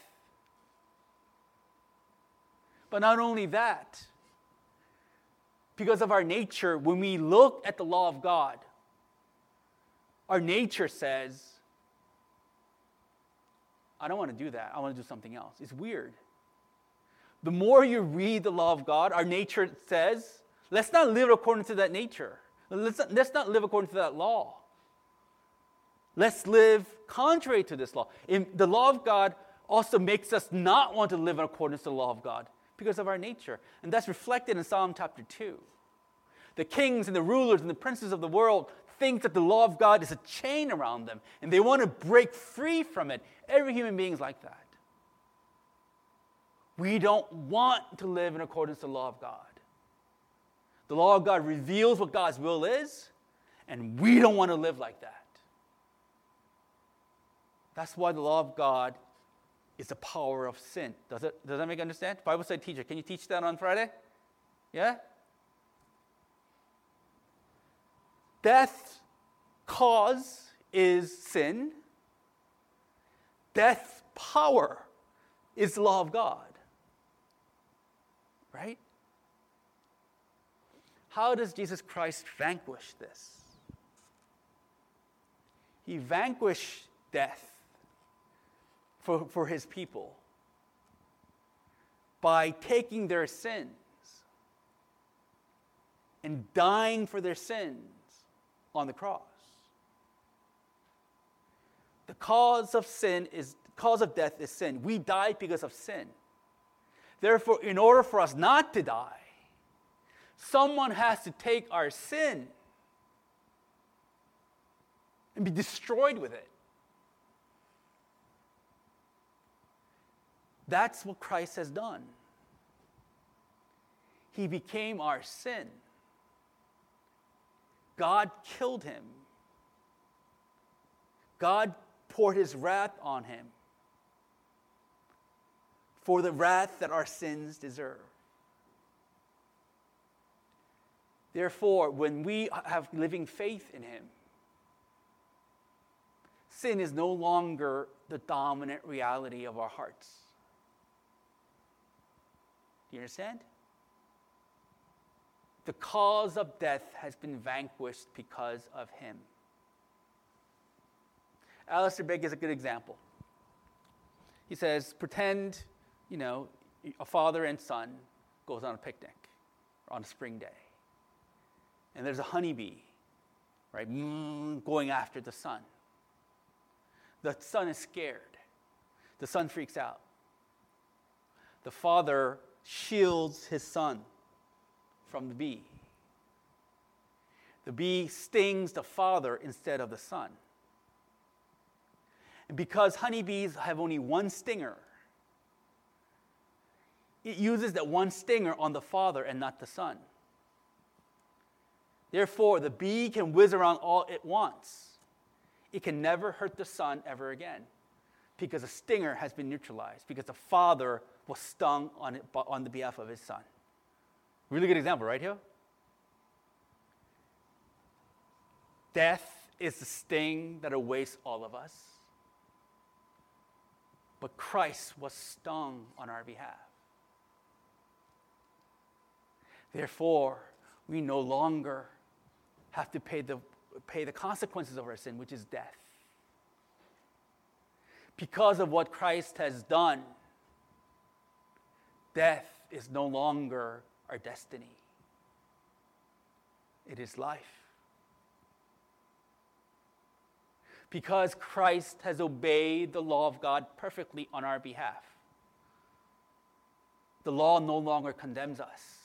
But 2.92 3.00
not 3.00 3.18
only 3.18 3.48
that, 3.48 4.06
because 5.78 6.02
of 6.02 6.12
our 6.12 6.24
nature, 6.24 6.78
when 6.78 7.00
we 7.00 7.18
look 7.18 7.64
at 7.66 7.78
the 7.78 7.86
law 7.86 8.08
of 8.08 8.22
God, 8.22 8.60
our 10.30 10.40
nature 10.40 10.88
says, 10.88 11.42
I 14.00 14.08
don't 14.08 14.18
want 14.18 14.38
to 14.38 14.44
do 14.44 14.52
that. 14.52 14.74
I 14.76 14.80
want 14.80 14.96
to 14.96 15.02
do 15.02 15.08
something 15.08 15.36
else. 15.36 15.56
It's 15.60 15.74
weird. 15.74 16.14
The 17.44 17.52
more 17.52 17.84
you 17.84 18.02
read 18.02 18.44
the 18.44 18.52
law 18.52 18.72
of 18.72 18.86
God, 18.86 19.12
our 19.12 19.26
nature 19.26 19.70
says, 19.88 20.42
let's 20.70 20.94
not 20.94 21.10
live 21.12 21.30
according 21.30 21.66
to 21.66 21.76
that 21.76 21.92
nature. 21.92 22.40
Let's 22.70 23.00
not, 23.00 23.14
let's 23.14 23.34
not 23.34 23.50
live 23.50 23.64
according 23.64 23.90
to 23.90 23.96
that 23.96 24.16
law. 24.16 24.56
Let's 26.16 26.46
live 26.46 26.86
contrary 27.08 27.64
to 27.66 27.76
this 27.76 27.96
law. 27.96 28.08
In, 28.28 28.46
the 28.56 28.68
law 28.68 28.90
of 28.90 29.04
God 29.04 29.36
also 29.68 29.98
makes 29.98 30.34
us 30.34 30.50
not 30.52 30.94
want 30.94 31.10
to 31.12 31.18
live 31.18 31.40
in 31.40 31.46
accordance 31.46 31.82
to 31.82 31.90
the 31.90 31.96
law 31.96 32.12
of 32.12 32.22
God 32.22 32.48
because 32.78 33.00
of 33.00 33.08
our 33.08 33.18
nature. 33.18 33.60
And 33.84 33.92
that's 33.92 34.08
reflected 34.08 34.58
in 34.58 34.64
Psalm 34.64 34.94
chapter 34.96 35.24
2. 35.24 35.58
The 36.56 36.66
kings 36.66 37.08
and 37.08 37.16
the 37.16 37.22
rulers 37.22 37.62
and 37.62 37.70
the 37.70 37.76
princes 37.76 38.12
of 38.12 38.22
the 38.22 38.28
world 38.28 38.70
think 39.00 39.22
that 39.24 39.34
the 39.34 39.42
law 39.42 39.66
of 39.66 39.80
God 39.80 40.04
is 40.04 40.12
a 40.12 40.20
chain 40.28 40.72
around 40.72 41.06
them 41.06 41.22
and 41.42 41.52
they 41.52 41.60
want 41.60 41.82
to 41.82 41.88
break 41.88 42.34
free 42.34 42.84
from 42.84 43.10
it. 43.10 43.24
Every 43.48 43.74
human 43.74 43.96
being 43.96 44.14
is 44.14 44.20
like 44.20 44.42
that. 44.44 44.66
We 46.82 46.98
don't 46.98 47.32
want 47.32 47.84
to 48.00 48.08
live 48.08 48.34
in 48.34 48.42
accordance 48.42 48.80
to 48.80 48.88
the 48.88 48.92
law 48.92 49.08
of 49.08 49.22
God. 49.22 49.36
The 50.88 50.96
law 50.96 51.16
of 51.16 51.24
God 51.24 51.46
reveals 51.46 52.00
what 52.00 52.12
God's 52.12 52.40
will 52.40 52.66
is, 52.66 53.12
and 53.68 54.00
we 54.00 54.18
don't 54.18 54.36
want 54.36 54.50
to 54.50 54.56
live 54.56 54.80
like 54.80 55.00
that. 55.02 55.24
That's 57.76 57.96
why 57.96 58.14
the 58.14 58.20
law 58.20 58.40
of 58.40 58.56
God 58.56 58.96
is 59.78 59.90
the 59.90 59.96
power 59.98 60.48
of 60.48 60.58
sin. 60.58 60.96
Does, 61.08 61.24
it, 61.24 61.46
does 61.46 61.60
that 61.60 61.68
make 61.68 61.80
understand? 61.80 62.18
Bible 62.26 62.44
study 62.44 62.60
teacher, 62.60 62.84
can 62.84 62.98
you 62.98 63.04
teach 63.04 63.28
that 63.28 63.44
on 63.44 63.58
Friday? 63.58 63.88
Yeah? 64.74 64.96
Death 68.42 69.02
cause 69.68 70.50
is 70.74 71.16
sin. 71.16 71.74
Death 73.54 74.04
power 74.16 74.88
is 75.56 75.76
the 75.76 75.84
law 75.84 76.02
of 76.02 76.12
God. 76.12 76.51
Right? 78.54 78.78
How 81.10 81.36
does 81.36 81.54
Jesus 81.54 81.82
Christ 81.82 82.26
vanquish 82.38 82.94
this? 83.00 83.42
He 85.86 85.98
vanquished 85.98 86.86
death 87.12 87.52
for, 89.00 89.26
for 89.26 89.48
his 89.48 89.66
people 89.66 90.16
by 92.22 92.52
taking 92.52 93.08
their 93.08 93.28
sins 93.28 93.70
and 96.24 96.46
dying 96.54 97.08
for 97.08 97.20
their 97.20 97.36
sins 97.36 97.78
on 98.76 98.88
the 98.88 98.94
cross. 98.94 99.22
The 102.08 102.14
cause 102.14 102.76
of 102.76 102.86
sin 102.86 103.28
is 103.32 103.56
cause 103.76 104.02
of 104.02 104.14
death 104.14 104.40
is 104.40 104.52
sin. 104.52 104.82
We 104.84 105.00
die 105.00 105.34
because 105.34 105.64
of 105.64 105.74
sin. 105.74 106.08
Therefore, 107.22 107.62
in 107.62 107.78
order 107.78 108.02
for 108.02 108.20
us 108.20 108.36
not 108.36 108.74
to 108.74 108.82
die, 108.82 109.20
someone 110.36 110.92
has 110.92 111.24
to 111.24 111.32
take 111.32 111.68
our 111.72 111.92
sin 111.92 112.48
and 115.36 115.46
be 115.46 115.52
destroyed 115.52 116.18
with 116.18 116.34
it. 116.34 116.48
That's 120.68 121.06
what 121.06 121.20
Christ 121.20 121.58
has 121.58 121.70
done. 121.70 122.04
He 124.32 124.48
became 124.48 125.00
our 125.00 125.22
sin. 125.22 125.68
God 127.98 128.32
killed 128.58 128.84
him. 128.84 129.04
God 131.38 131.76
poured 132.10 132.38
his 132.38 132.56
wrath 132.56 132.98
on 133.02 133.26
him 133.26 133.48
for 136.12 136.22
the 136.22 136.32
wrath 136.34 136.80
that 136.80 136.92
our 136.92 137.06
sins 137.06 137.58
deserve. 137.58 138.02
Therefore, 141.32 141.90
when 141.90 142.24
we 142.24 142.50
have 142.66 142.90
living 142.92 143.26
faith 143.26 143.72
in 143.74 143.82
him, 143.82 144.04
sin 146.50 146.82
is 146.82 146.92
no 146.92 147.08
longer 147.08 147.88
the 148.10 148.18
dominant 148.18 148.82
reality 148.84 149.46
of 149.46 149.58
our 149.58 149.70
hearts. 149.70 150.10
Do 152.90 152.98
you 152.98 153.00
understand? 153.00 153.40
The 155.64 155.72
cause 155.72 156.36
of 156.36 156.60
death 156.60 156.94
has 156.98 157.16
been 157.16 157.38
vanquished 157.38 158.08
because 158.18 158.68
of 158.76 158.90
him. 159.00 159.16
Alistair 161.70 162.06
Begg 162.06 162.26
is 162.26 162.34
a 162.34 162.36
good 162.36 162.52
example. 162.52 162.98
He 164.50 164.56
says, 164.56 164.94
pretend, 165.00 165.64
you 166.12 166.18
know, 166.18 166.48
a 167.00 167.06
father 167.06 167.46
and 167.46 167.60
son 167.60 167.96
goes 168.46 168.64
on 168.64 168.76
a 168.76 168.78
picnic 168.78 169.16
on 169.90 170.04
a 170.04 170.06
spring 170.06 170.38
day. 170.38 170.48
And 171.96 172.06
there's 172.06 172.20
a 172.20 172.24
honeybee, 172.24 172.76
right, 173.72 173.90
mm, 173.90 174.64
going 174.64 174.90
after 174.90 175.22
the 175.22 175.32
son. 175.32 175.62
The 177.24 177.36
son 177.40 177.70
is 177.70 177.78
scared. 177.78 178.20
The 179.20 179.28
son 179.28 179.48
freaks 179.48 179.78
out. 179.78 180.02
The 181.64 181.72
father 181.72 182.40
shields 182.64 183.46
his 183.46 183.64
son 183.64 184.02
from 185.10 185.30
the 185.30 185.36
bee. 185.36 185.64
The 187.66 187.72
bee 187.72 188.08
stings 188.08 188.74
the 188.74 188.84
father 188.84 189.38
instead 189.38 189.80
of 189.80 189.90
the 189.90 189.98
son. 189.98 190.32
And 192.50 192.58
because 192.58 192.96
honeybees 192.96 193.56
have 193.56 193.80
only 193.80 194.00
one 194.00 194.30
stinger, 194.30 194.78
it 197.24 197.38
uses 197.38 197.74
that 197.74 197.88
one 197.88 198.12
stinger 198.12 198.56
on 198.58 198.74
the 198.74 198.82
father 198.82 199.24
and 199.24 199.40
not 199.40 199.60
the 199.60 199.68
son. 199.68 199.98
Therefore, 202.12 202.60
the 202.60 202.70
bee 202.70 203.10
can 203.10 203.32
whiz 203.32 203.54
around 203.54 203.78
all 203.78 204.06
it 204.10 204.26
wants. 204.26 204.88
It 205.72 205.84
can 205.84 206.02
never 206.02 206.34
hurt 206.34 206.58
the 206.58 206.66
son 206.66 207.02
ever 207.06 207.32
again 207.32 207.62
because 208.38 208.64
the 208.64 208.68
stinger 208.68 209.14
has 209.14 209.32
been 209.32 209.50
neutralized, 209.50 210.08
because 210.08 210.26
the 210.26 210.34
father 210.34 211.02
was 211.28 211.40
stung 211.40 211.92
on, 212.00 212.16
it, 212.16 212.26
on 212.34 212.64
the 212.64 212.70
behalf 212.70 212.98
of 212.98 213.08
his 213.08 213.20
son. 213.22 213.42
Really 214.50 214.68
good 214.68 214.78
example, 214.78 215.06
right 215.06 215.22
here? 215.22 215.38
Death 218.94 219.48
is 219.60 219.78
the 219.78 219.86
sting 219.86 220.60
that 220.62 220.74
awaits 220.74 221.18
all 221.24 221.46
of 221.46 221.54
us. 221.54 221.74
But 224.20 224.36
Christ 224.38 224.98
was 225.00 225.14
stung 225.14 225.86
on 225.98 226.10
our 226.10 226.24
behalf. 226.24 226.71
Therefore, 229.74 230.40
we 230.88 231.02
no 231.02 231.20
longer 231.20 231.86
have 232.72 232.92
to 232.92 233.00
pay 233.00 233.22
the, 233.22 233.38
pay 233.88 234.04
the 234.04 234.12
consequences 234.12 234.78
of 234.78 234.86
our 234.86 234.98
sin, 234.98 235.18
which 235.18 235.32
is 235.32 235.46
death. 235.46 235.78
Because 238.18 238.60
of 238.60 238.70
what 238.70 238.92
Christ 238.92 239.38
has 239.38 239.64
done, 239.64 240.04
death 242.14 242.46
is 242.70 242.90
no 242.90 243.06
longer 243.06 243.84
our 244.10 244.18
destiny, 244.18 244.76
it 246.90 247.00
is 247.00 247.18
life. 247.18 247.40
Because 250.90 251.34
Christ 251.34 252.02
has 252.04 252.20
obeyed 252.20 252.92
the 252.92 253.02
law 253.02 253.28
of 253.28 253.42
God 253.42 253.66
perfectly 253.78 254.28
on 254.34 254.44
our 254.44 254.60
behalf, 254.60 255.06
the 257.24 257.32
law 257.32 257.60
no 257.60 257.78
longer 257.78 258.12
condemns 258.12 258.60
us. 258.60 259.01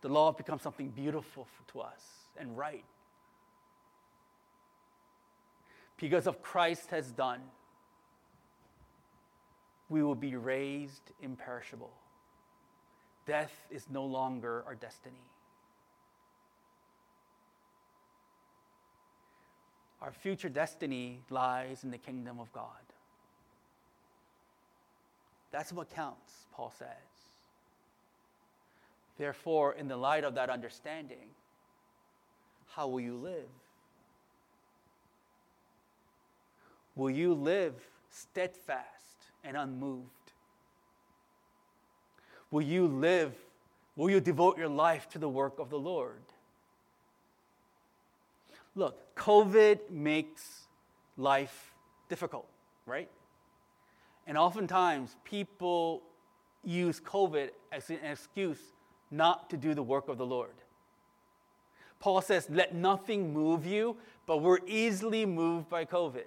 The 0.00 0.08
law 0.08 0.32
becomes 0.32 0.62
something 0.62 0.88
beautiful 0.90 1.46
to 1.72 1.80
us 1.80 2.02
and 2.38 2.56
right. 2.56 2.84
Because 5.98 6.26
of 6.26 6.40
Christ 6.42 6.90
has 6.90 7.10
done, 7.10 7.40
we 9.88 10.02
will 10.02 10.14
be 10.14 10.36
raised 10.36 11.10
imperishable. 11.20 11.92
Death 13.26 13.52
is 13.70 13.86
no 13.90 14.04
longer 14.04 14.62
our 14.66 14.74
destiny. 14.74 15.16
Our 20.00 20.12
future 20.12 20.48
destiny 20.48 21.20
lies 21.28 21.82
in 21.82 21.90
the 21.90 21.98
kingdom 21.98 22.38
of 22.38 22.52
God. 22.52 22.66
That's 25.50 25.72
what 25.72 25.90
counts, 25.90 26.46
Paul 26.52 26.72
says. 26.78 27.17
Therefore, 29.18 29.74
in 29.74 29.88
the 29.88 29.96
light 29.96 30.24
of 30.24 30.36
that 30.36 30.48
understanding, 30.48 31.28
how 32.68 32.86
will 32.86 33.00
you 33.00 33.16
live? 33.16 33.48
Will 36.94 37.10
you 37.10 37.34
live 37.34 37.74
steadfast 38.10 39.26
and 39.42 39.56
unmoved? 39.56 40.06
Will 42.50 42.62
you 42.62 42.86
live, 42.86 43.34
will 43.96 44.08
you 44.08 44.20
devote 44.20 44.56
your 44.56 44.68
life 44.68 45.08
to 45.10 45.18
the 45.18 45.28
work 45.28 45.58
of 45.58 45.68
the 45.68 45.78
Lord? 45.78 46.22
Look, 48.74 49.14
COVID 49.16 49.90
makes 49.90 50.68
life 51.16 51.74
difficult, 52.08 52.48
right? 52.86 53.10
And 54.26 54.38
oftentimes 54.38 55.16
people 55.24 56.02
use 56.64 57.00
COVID 57.00 57.50
as 57.72 57.90
an 57.90 57.98
excuse 58.04 58.60
not 59.10 59.50
to 59.50 59.56
do 59.56 59.74
the 59.74 59.82
work 59.82 60.08
of 60.08 60.18
the 60.18 60.26
Lord. 60.26 60.54
Paul 62.00 62.20
says, 62.20 62.48
Let 62.50 62.74
nothing 62.74 63.32
move 63.32 63.66
you, 63.66 63.96
but 64.26 64.42
we're 64.42 64.58
easily 64.66 65.26
moved 65.26 65.68
by 65.68 65.84
COVID. 65.84 66.24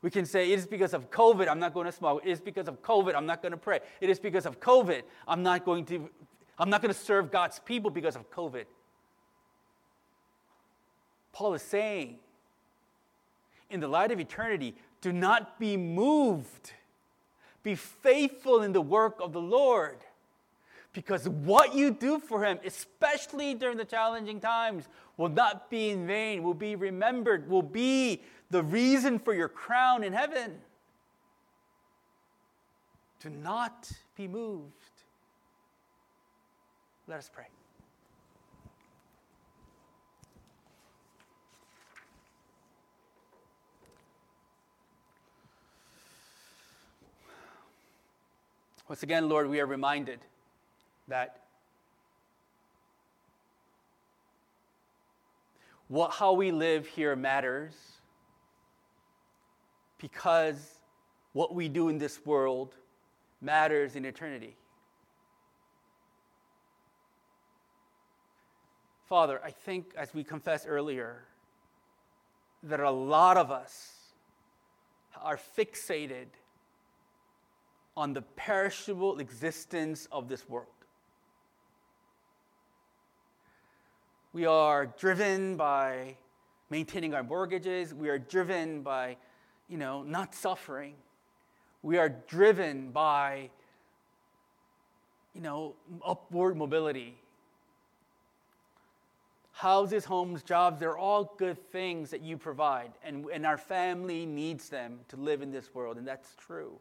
We 0.00 0.10
can 0.10 0.26
say, 0.26 0.50
It 0.50 0.58
is 0.58 0.66
because 0.66 0.94
of 0.94 1.10
COVID, 1.10 1.48
I'm 1.48 1.58
not 1.58 1.74
going 1.74 1.86
to 1.86 1.92
smoke. 1.92 2.22
It 2.24 2.30
is 2.30 2.40
because 2.40 2.68
of 2.68 2.82
COVID, 2.82 3.14
I'm 3.14 3.26
not 3.26 3.42
going 3.42 3.52
to 3.52 3.58
pray. 3.58 3.80
It 4.00 4.10
is 4.10 4.18
because 4.18 4.46
of 4.46 4.60
COVID, 4.60 5.02
I'm 5.28 5.42
not 5.42 5.64
going 5.64 5.84
to, 5.86 6.08
I'm 6.58 6.70
not 6.70 6.82
going 6.82 6.92
to 6.92 6.98
serve 6.98 7.30
God's 7.30 7.58
people 7.58 7.90
because 7.90 8.16
of 8.16 8.30
COVID. 8.30 8.64
Paul 11.32 11.54
is 11.54 11.62
saying, 11.62 12.18
in 13.70 13.80
the 13.80 13.88
light 13.88 14.12
of 14.12 14.20
eternity, 14.20 14.74
do 15.00 15.12
not 15.12 15.58
be 15.58 15.76
moved. 15.76 16.72
Be 17.62 17.74
faithful 17.74 18.62
in 18.62 18.72
the 18.72 18.82
work 18.82 19.16
of 19.20 19.32
the 19.32 19.40
Lord. 19.40 19.98
Because 20.92 21.26
what 21.26 21.74
you 21.74 21.90
do 21.90 22.18
for 22.18 22.44
Him, 22.44 22.58
especially 22.64 23.54
during 23.54 23.78
the 23.78 23.84
challenging 23.84 24.40
times, 24.40 24.88
will 25.16 25.30
not 25.30 25.70
be 25.70 25.90
in 25.90 26.06
vain, 26.06 26.42
will 26.42 26.52
be 26.54 26.76
remembered, 26.76 27.48
will 27.48 27.62
be 27.62 28.22
the 28.50 28.62
reason 28.62 29.18
for 29.18 29.32
your 29.32 29.48
crown 29.48 30.04
in 30.04 30.12
heaven. 30.12 30.58
Do 33.20 33.30
not 33.30 33.90
be 34.16 34.28
moved. 34.28 34.72
Let 37.08 37.18
us 37.18 37.30
pray. 37.32 37.46
Once 48.88 49.02
again, 49.02 49.28
Lord, 49.28 49.48
we 49.48 49.58
are 49.58 49.66
reminded 49.66 50.20
that 51.12 51.42
what, 55.88 56.10
how 56.10 56.32
we 56.32 56.50
live 56.50 56.86
here 56.86 57.14
matters 57.14 57.74
because 59.98 60.78
what 61.34 61.54
we 61.54 61.68
do 61.68 61.90
in 61.90 61.98
this 61.98 62.24
world 62.24 62.76
matters 63.42 63.94
in 63.94 64.06
eternity. 64.06 64.56
Father, 69.06 69.38
I 69.44 69.50
think, 69.50 69.92
as 69.98 70.14
we 70.14 70.24
confessed 70.24 70.64
earlier, 70.66 71.24
that 72.62 72.80
a 72.80 72.90
lot 72.90 73.36
of 73.36 73.50
us 73.50 74.14
are 75.20 75.38
fixated 75.58 76.28
on 77.98 78.14
the 78.14 78.22
perishable 78.22 79.18
existence 79.18 80.08
of 80.10 80.30
this 80.30 80.48
world. 80.48 80.68
We 84.32 84.46
are 84.46 84.86
driven 84.86 85.56
by 85.56 86.16
maintaining 86.70 87.14
our 87.14 87.22
mortgages. 87.22 87.92
We 87.92 88.08
are 88.08 88.18
driven 88.18 88.82
by, 88.82 89.16
you 89.68 89.76
know, 89.76 90.02
not 90.02 90.34
suffering. 90.34 90.94
We 91.82 91.98
are 91.98 92.08
driven 92.08 92.90
by, 92.90 93.50
you 95.34 95.40
know, 95.40 95.74
upward 96.04 96.56
mobility 96.56 97.16
houses, 99.62 100.04
homes, 100.04 100.42
jobs, 100.42 100.80
they're 100.80 100.98
all 100.98 101.36
good 101.38 101.56
things 101.70 102.10
that 102.10 102.20
you 102.20 102.36
provide. 102.36 102.90
And, 103.04 103.26
and 103.32 103.46
our 103.46 103.56
family 103.56 104.26
needs 104.26 104.68
them 104.68 104.98
to 105.08 105.16
live 105.16 105.40
in 105.40 105.52
this 105.52 105.72
world, 105.72 105.98
and 105.98 106.06
that's 106.06 106.34
true. 106.34 106.72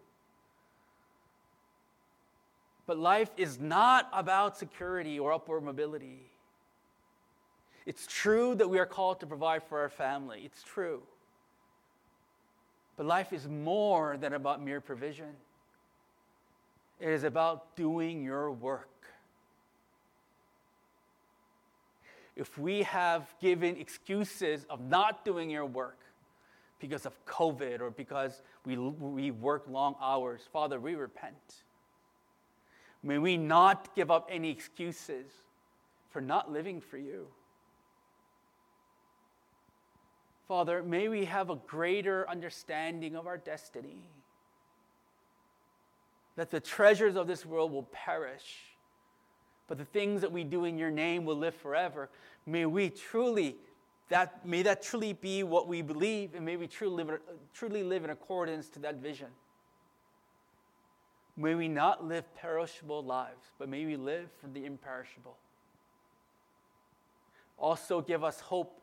But 2.87 2.97
life 2.97 3.29
is 3.37 3.59
not 3.59 4.09
about 4.11 4.57
security 4.57 5.19
or 5.19 5.31
upward 5.31 5.63
mobility. 5.63 6.30
It's 7.85 8.05
true 8.07 8.55
that 8.55 8.69
we 8.69 8.79
are 8.79 8.85
called 8.85 9.19
to 9.21 9.25
provide 9.25 9.63
for 9.63 9.79
our 9.79 9.89
family. 9.89 10.41
It's 10.45 10.61
true. 10.63 11.01
But 12.95 13.05
life 13.05 13.33
is 13.33 13.47
more 13.47 14.17
than 14.17 14.33
about 14.33 14.63
mere 14.63 14.81
provision. 14.81 15.33
It 16.99 17.09
is 17.09 17.23
about 17.23 17.75
doing 17.75 18.23
your 18.23 18.51
work. 18.51 18.87
If 22.35 22.57
we 22.57 22.83
have 22.83 23.33
given 23.41 23.75
excuses 23.77 24.65
of 24.69 24.79
not 24.81 25.25
doing 25.25 25.49
your 25.49 25.65
work 25.65 25.99
because 26.79 27.05
of 27.05 27.25
COVID 27.25 27.81
or 27.81 27.89
because 27.89 28.41
we, 28.65 28.77
we 28.77 29.31
work 29.31 29.65
long 29.67 29.95
hours, 30.01 30.41
Father, 30.53 30.79
we 30.79 30.95
repent. 30.95 31.63
May 33.03 33.17
we 33.17 33.35
not 33.35 33.95
give 33.95 34.11
up 34.11 34.29
any 34.31 34.51
excuses 34.51 35.25
for 36.11 36.21
not 36.21 36.51
living 36.51 36.79
for 36.79 36.97
you. 36.97 37.27
Father, 40.51 40.83
may 40.83 41.07
we 41.07 41.23
have 41.23 41.49
a 41.49 41.55
greater 41.55 42.29
understanding 42.29 43.15
of 43.15 43.25
our 43.25 43.37
destiny. 43.37 44.09
That 46.35 46.51
the 46.51 46.59
treasures 46.59 47.15
of 47.15 47.25
this 47.25 47.45
world 47.45 47.71
will 47.71 47.87
perish, 47.93 48.57
but 49.69 49.77
the 49.77 49.85
things 49.85 50.19
that 50.19 50.31
we 50.33 50.43
do 50.43 50.65
in 50.65 50.77
your 50.77 50.91
name 50.91 51.23
will 51.23 51.37
live 51.37 51.55
forever. 51.55 52.09
May 52.45 52.65
we 52.65 52.89
truly, 52.89 53.55
that, 54.09 54.45
may 54.45 54.61
that 54.63 54.81
truly 54.81 55.13
be 55.13 55.41
what 55.43 55.69
we 55.69 55.81
believe, 55.81 56.35
and 56.35 56.45
may 56.45 56.57
we 56.57 56.67
truly 56.67 57.05
live, 57.05 57.21
truly 57.53 57.81
live 57.81 58.03
in 58.03 58.09
accordance 58.09 58.67
to 58.71 58.79
that 58.79 58.95
vision. 58.95 59.29
May 61.37 61.55
we 61.55 61.69
not 61.69 62.05
live 62.05 62.25
perishable 62.35 63.01
lives, 63.01 63.53
but 63.57 63.69
may 63.69 63.85
we 63.85 63.95
live 63.95 64.27
for 64.41 64.47
the 64.47 64.65
imperishable. 64.65 65.37
Also, 67.57 68.01
give 68.01 68.25
us 68.25 68.41
hope 68.41 68.80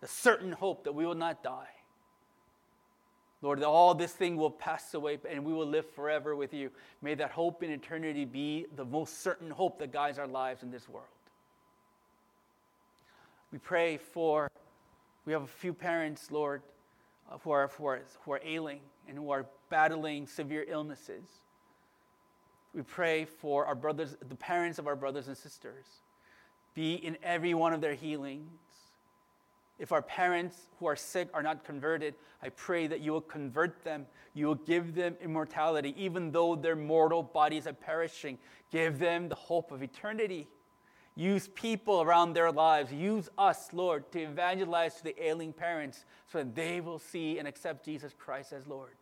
the 0.00 0.08
certain 0.08 0.52
hope 0.52 0.84
that 0.84 0.94
we 0.94 1.06
will 1.06 1.14
not 1.14 1.42
die. 1.42 1.68
Lord, 3.44 3.60
that 3.60 3.66
all 3.66 3.94
this 3.94 4.12
thing 4.12 4.36
will 4.36 4.50
pass 4.50 4.94
away 4.94 5.18
and 5.28 5.44
we 5.44 5.52
will 5.52 5.66
live 5.66 5.84
forever 5.90 6.34
with 6.34 6.54
you. 6.54 6.70
May 7.02 7.14
that 7.16 7.30
hope 7.30 7.62
in 7.62 7.70
eternity 7.70 8.24
be 8.24 8.64
the 8.74 8.86
most 8.86 9.20
certain 9.20 9.50
hope 9.50 9.78
that 9.80 9.92
guides 9.92 10.18
our 10.18 10.26
lives 10.26 10.62
in 10.62 10.70
this 10.70 10.88
world. 10.88 11.06
We 13.52 13.58
pray 13.58 13.98
for, 13.98 14.50
we 15.26 15.34
have 15.34 15.42
a 15.42 15.46
few 15.46 15.74
parents, 15.74 16.30
Lord, 16.30 16.62
uh, 17.30 17.36
who, 17.38 17.50
are, 17.50 17.68
who, 17.76 17.86
are, 17.86 18.02
who 18.22 18.32
are 18.32 18.40
ailing 18.42 18.80
and 19.08 19.18
who 19.18 19.30
are 19.30 19.44
battling 19.68 20.26
severe 20.26 20.64
illnesses. 20.66 21.24
We 22.74 22.80
pray 22.80 23.26
for 23.26 23.66
our 23.66 23.74
brothers, 23.74 24.16
the 24.26 24.34
parents 24.36 24.78
of 24.78 24.86
our 24.86 24.96
brothers 24.96 25.28
and 25.28 25.36
sisters. 25.36 25.84
Be 26.74 26.94
in 26.94 27.18
every 27.22 27.52
one 27.52 27.72
of 27.72 27.80
their 27.82 27.94
healings 27.94 28.48
if 29.78 29.90
our 29.90 30.02
parents 30.02 30.68
who 30.78 30.86
are 30.86 30.96
sick 30.96 31.28
are 31.34 31.42
not 31.42 31.64
converted, 31.64 32.14
I 32.42 32.50
pray 32.50 32.86
that 32.86 33.00
you 33.00 33.12
will 33.12 33.20
convert 33.20 33.82
them. 33.82 34.06
You 34.32 34.46
will 34.46 34.54
give 34.54 34.94
them 34.94 35.16
immortality, 35.20 35.94
even 35.96 36.30
though 36.30 36.54
their 36.54 36.76
mortal 36.76 37.22
bodies 37.22 37.66
are 37.66 37.72
perishing. 37.72 38.38
Give 38.70 38.98
them 38.98 39.28
the 39.28 39.34
hope 39.34 39.72
of 39.72 39.82
eternity. 39.82 40.48
Use 41.16 41.48
people 41.48 42.02
around 42.02 42.32
their 42.32 42.52
lives. 42.52 42.92
Use 42.92 43.28
us, 43.38 43.72
Lord, 43.72 44.10
to 44.12 44.20
evangelize 44.20 44.96
to 44.96 45.04
the 45.04 45.24
ailing 45.24 45.52
parents 45.52 46.04
so 46.30 46.38
that 46.38 46.54
they 46.54 46.80
will 46.80 46.98
see 46.98 47.38
and 47.38 47.46
accept 47.46 47.84
Jesus 47.84 48.12
Christ 48.16 48.52
as 48.52 48.66
Lord. 48.66 48.96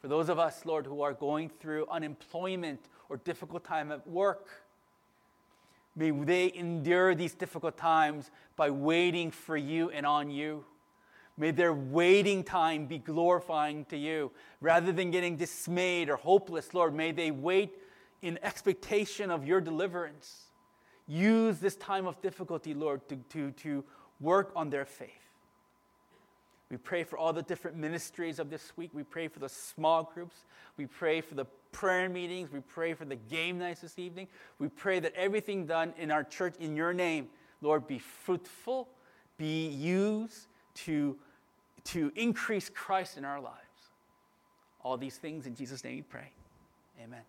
For 0.00 0.08
those 0.08 0.28
of 0.28 0.38
us, 0.38 0.66
Lord, 0.66 0.84
who 0.84 1.00
are 1.02 1.14
going 1.14 1.48
through 1.48 1.86
unemployment 1.90 2.88
or 3.08 3.16
difficult 3.18 3.64
time 3.64 3.90
at 3.90 4.06
work, 4.06 4.63
May 5.96 6.10
they 6.10 6.52
endure 6.54 7.14
these 7.14 7.34
difficult 7.34 7.76
times 7.76 8.30
by 8.56 8.70
waiting 8.70 9.30
for 9.30 9.56
you 9.56 9.90
and 9.90 10.04
on 10.04 10.30
you. 10.30 10.64
May 11.36 11.50
their 11.50 11.72
waiting 11.72 12.44
time 12.44 12.86
be 12.86 12.98
glorifying 12.98 13.84
to 13.86 13.96
you. 13.96 14.30
Rather 14.60 14.92
than 14.92 15.10
getting 15.10 15.36
dismayed 15.36 16.08
or 16.08 16.16
hopeless, 16.16 16.74
Lord, 16.74 16.94
may 16.94 17.12
they 17.12 17.30
wait 17.30 17.76
in 18.22 18.38
expectation 18.42 19.30
of 19.30 19.44
your 19.44 19.60
deliverance. 19.60 20.50
Use 21.06 21.58
this 21.58 21.76
time 21.76 22.06
of 22.06 22.20
difficulty, 22.22 22.72
Lord, 22.72 23.08
to, 23.08 23.16
to, 23.30 23.50
to 23.50 23.84
work 24.20 24.52
on 24.56 24.70
their 24.70 24.84
faith. 24.84 25.23
We 26.70 26.76
pray 26.78 27.04
for 27.04 27.18
all 27.18 27.32
the 27.32 27.42
different 27.42 27.76
ministries 27.76 28.38
of 28.38 28.50
this 28.50 28.72
week. 28.76 28.90
We 28.92 29.02
pray 29.02 29.28
for 29.28 29.38
the 29.38 29.48
small 29.48 30.10
groups. 30.14 30.44
We 30.76 30.86
pray 30.86 31.20
for 31.20 31.34
the 31.34 31.44
prayer 31.72 32.08
meetings. 32.08 32.50
We 32.50 32.60
pray 32.60 32.94
for 32.94 33.04
the 33.04 33.16
game 33.16 33.58
nights 33.58 33.82
this 33.82 33.98
evening. 33.98 34.28
We 34.58 34.68
pray 34.68 35.00
that 35.00 35.14
everything 35.14 35.66
done 35.66 35.92
in 35.98 36.10
our 36.10 36.24
church 36.24 36.54
in 36.58 36.74
your 36.74 36.94
name, 36.94 37.28
Lord, 37.60 37.86
be 37.86 37.98
fruitful, 37.98 38.88
be 39.36 39.68
used 39.68 40.48
to, 40.74 41.16
to 41.84 42.10
increase 42.16 42.70
Christ 42.70 43.18
in 43.18 43.24
our 43.24 43.40
lives. 43.40 43.58
All 44.82 44.96
these 44.96 45.16
things 45.16 45.46
in 45.46 45.54
Jesus' 45.54 45.84
name 45.84 45.96
we 45.96 46.02
pray. 46.02 46.30
Amen. 47.02 47.22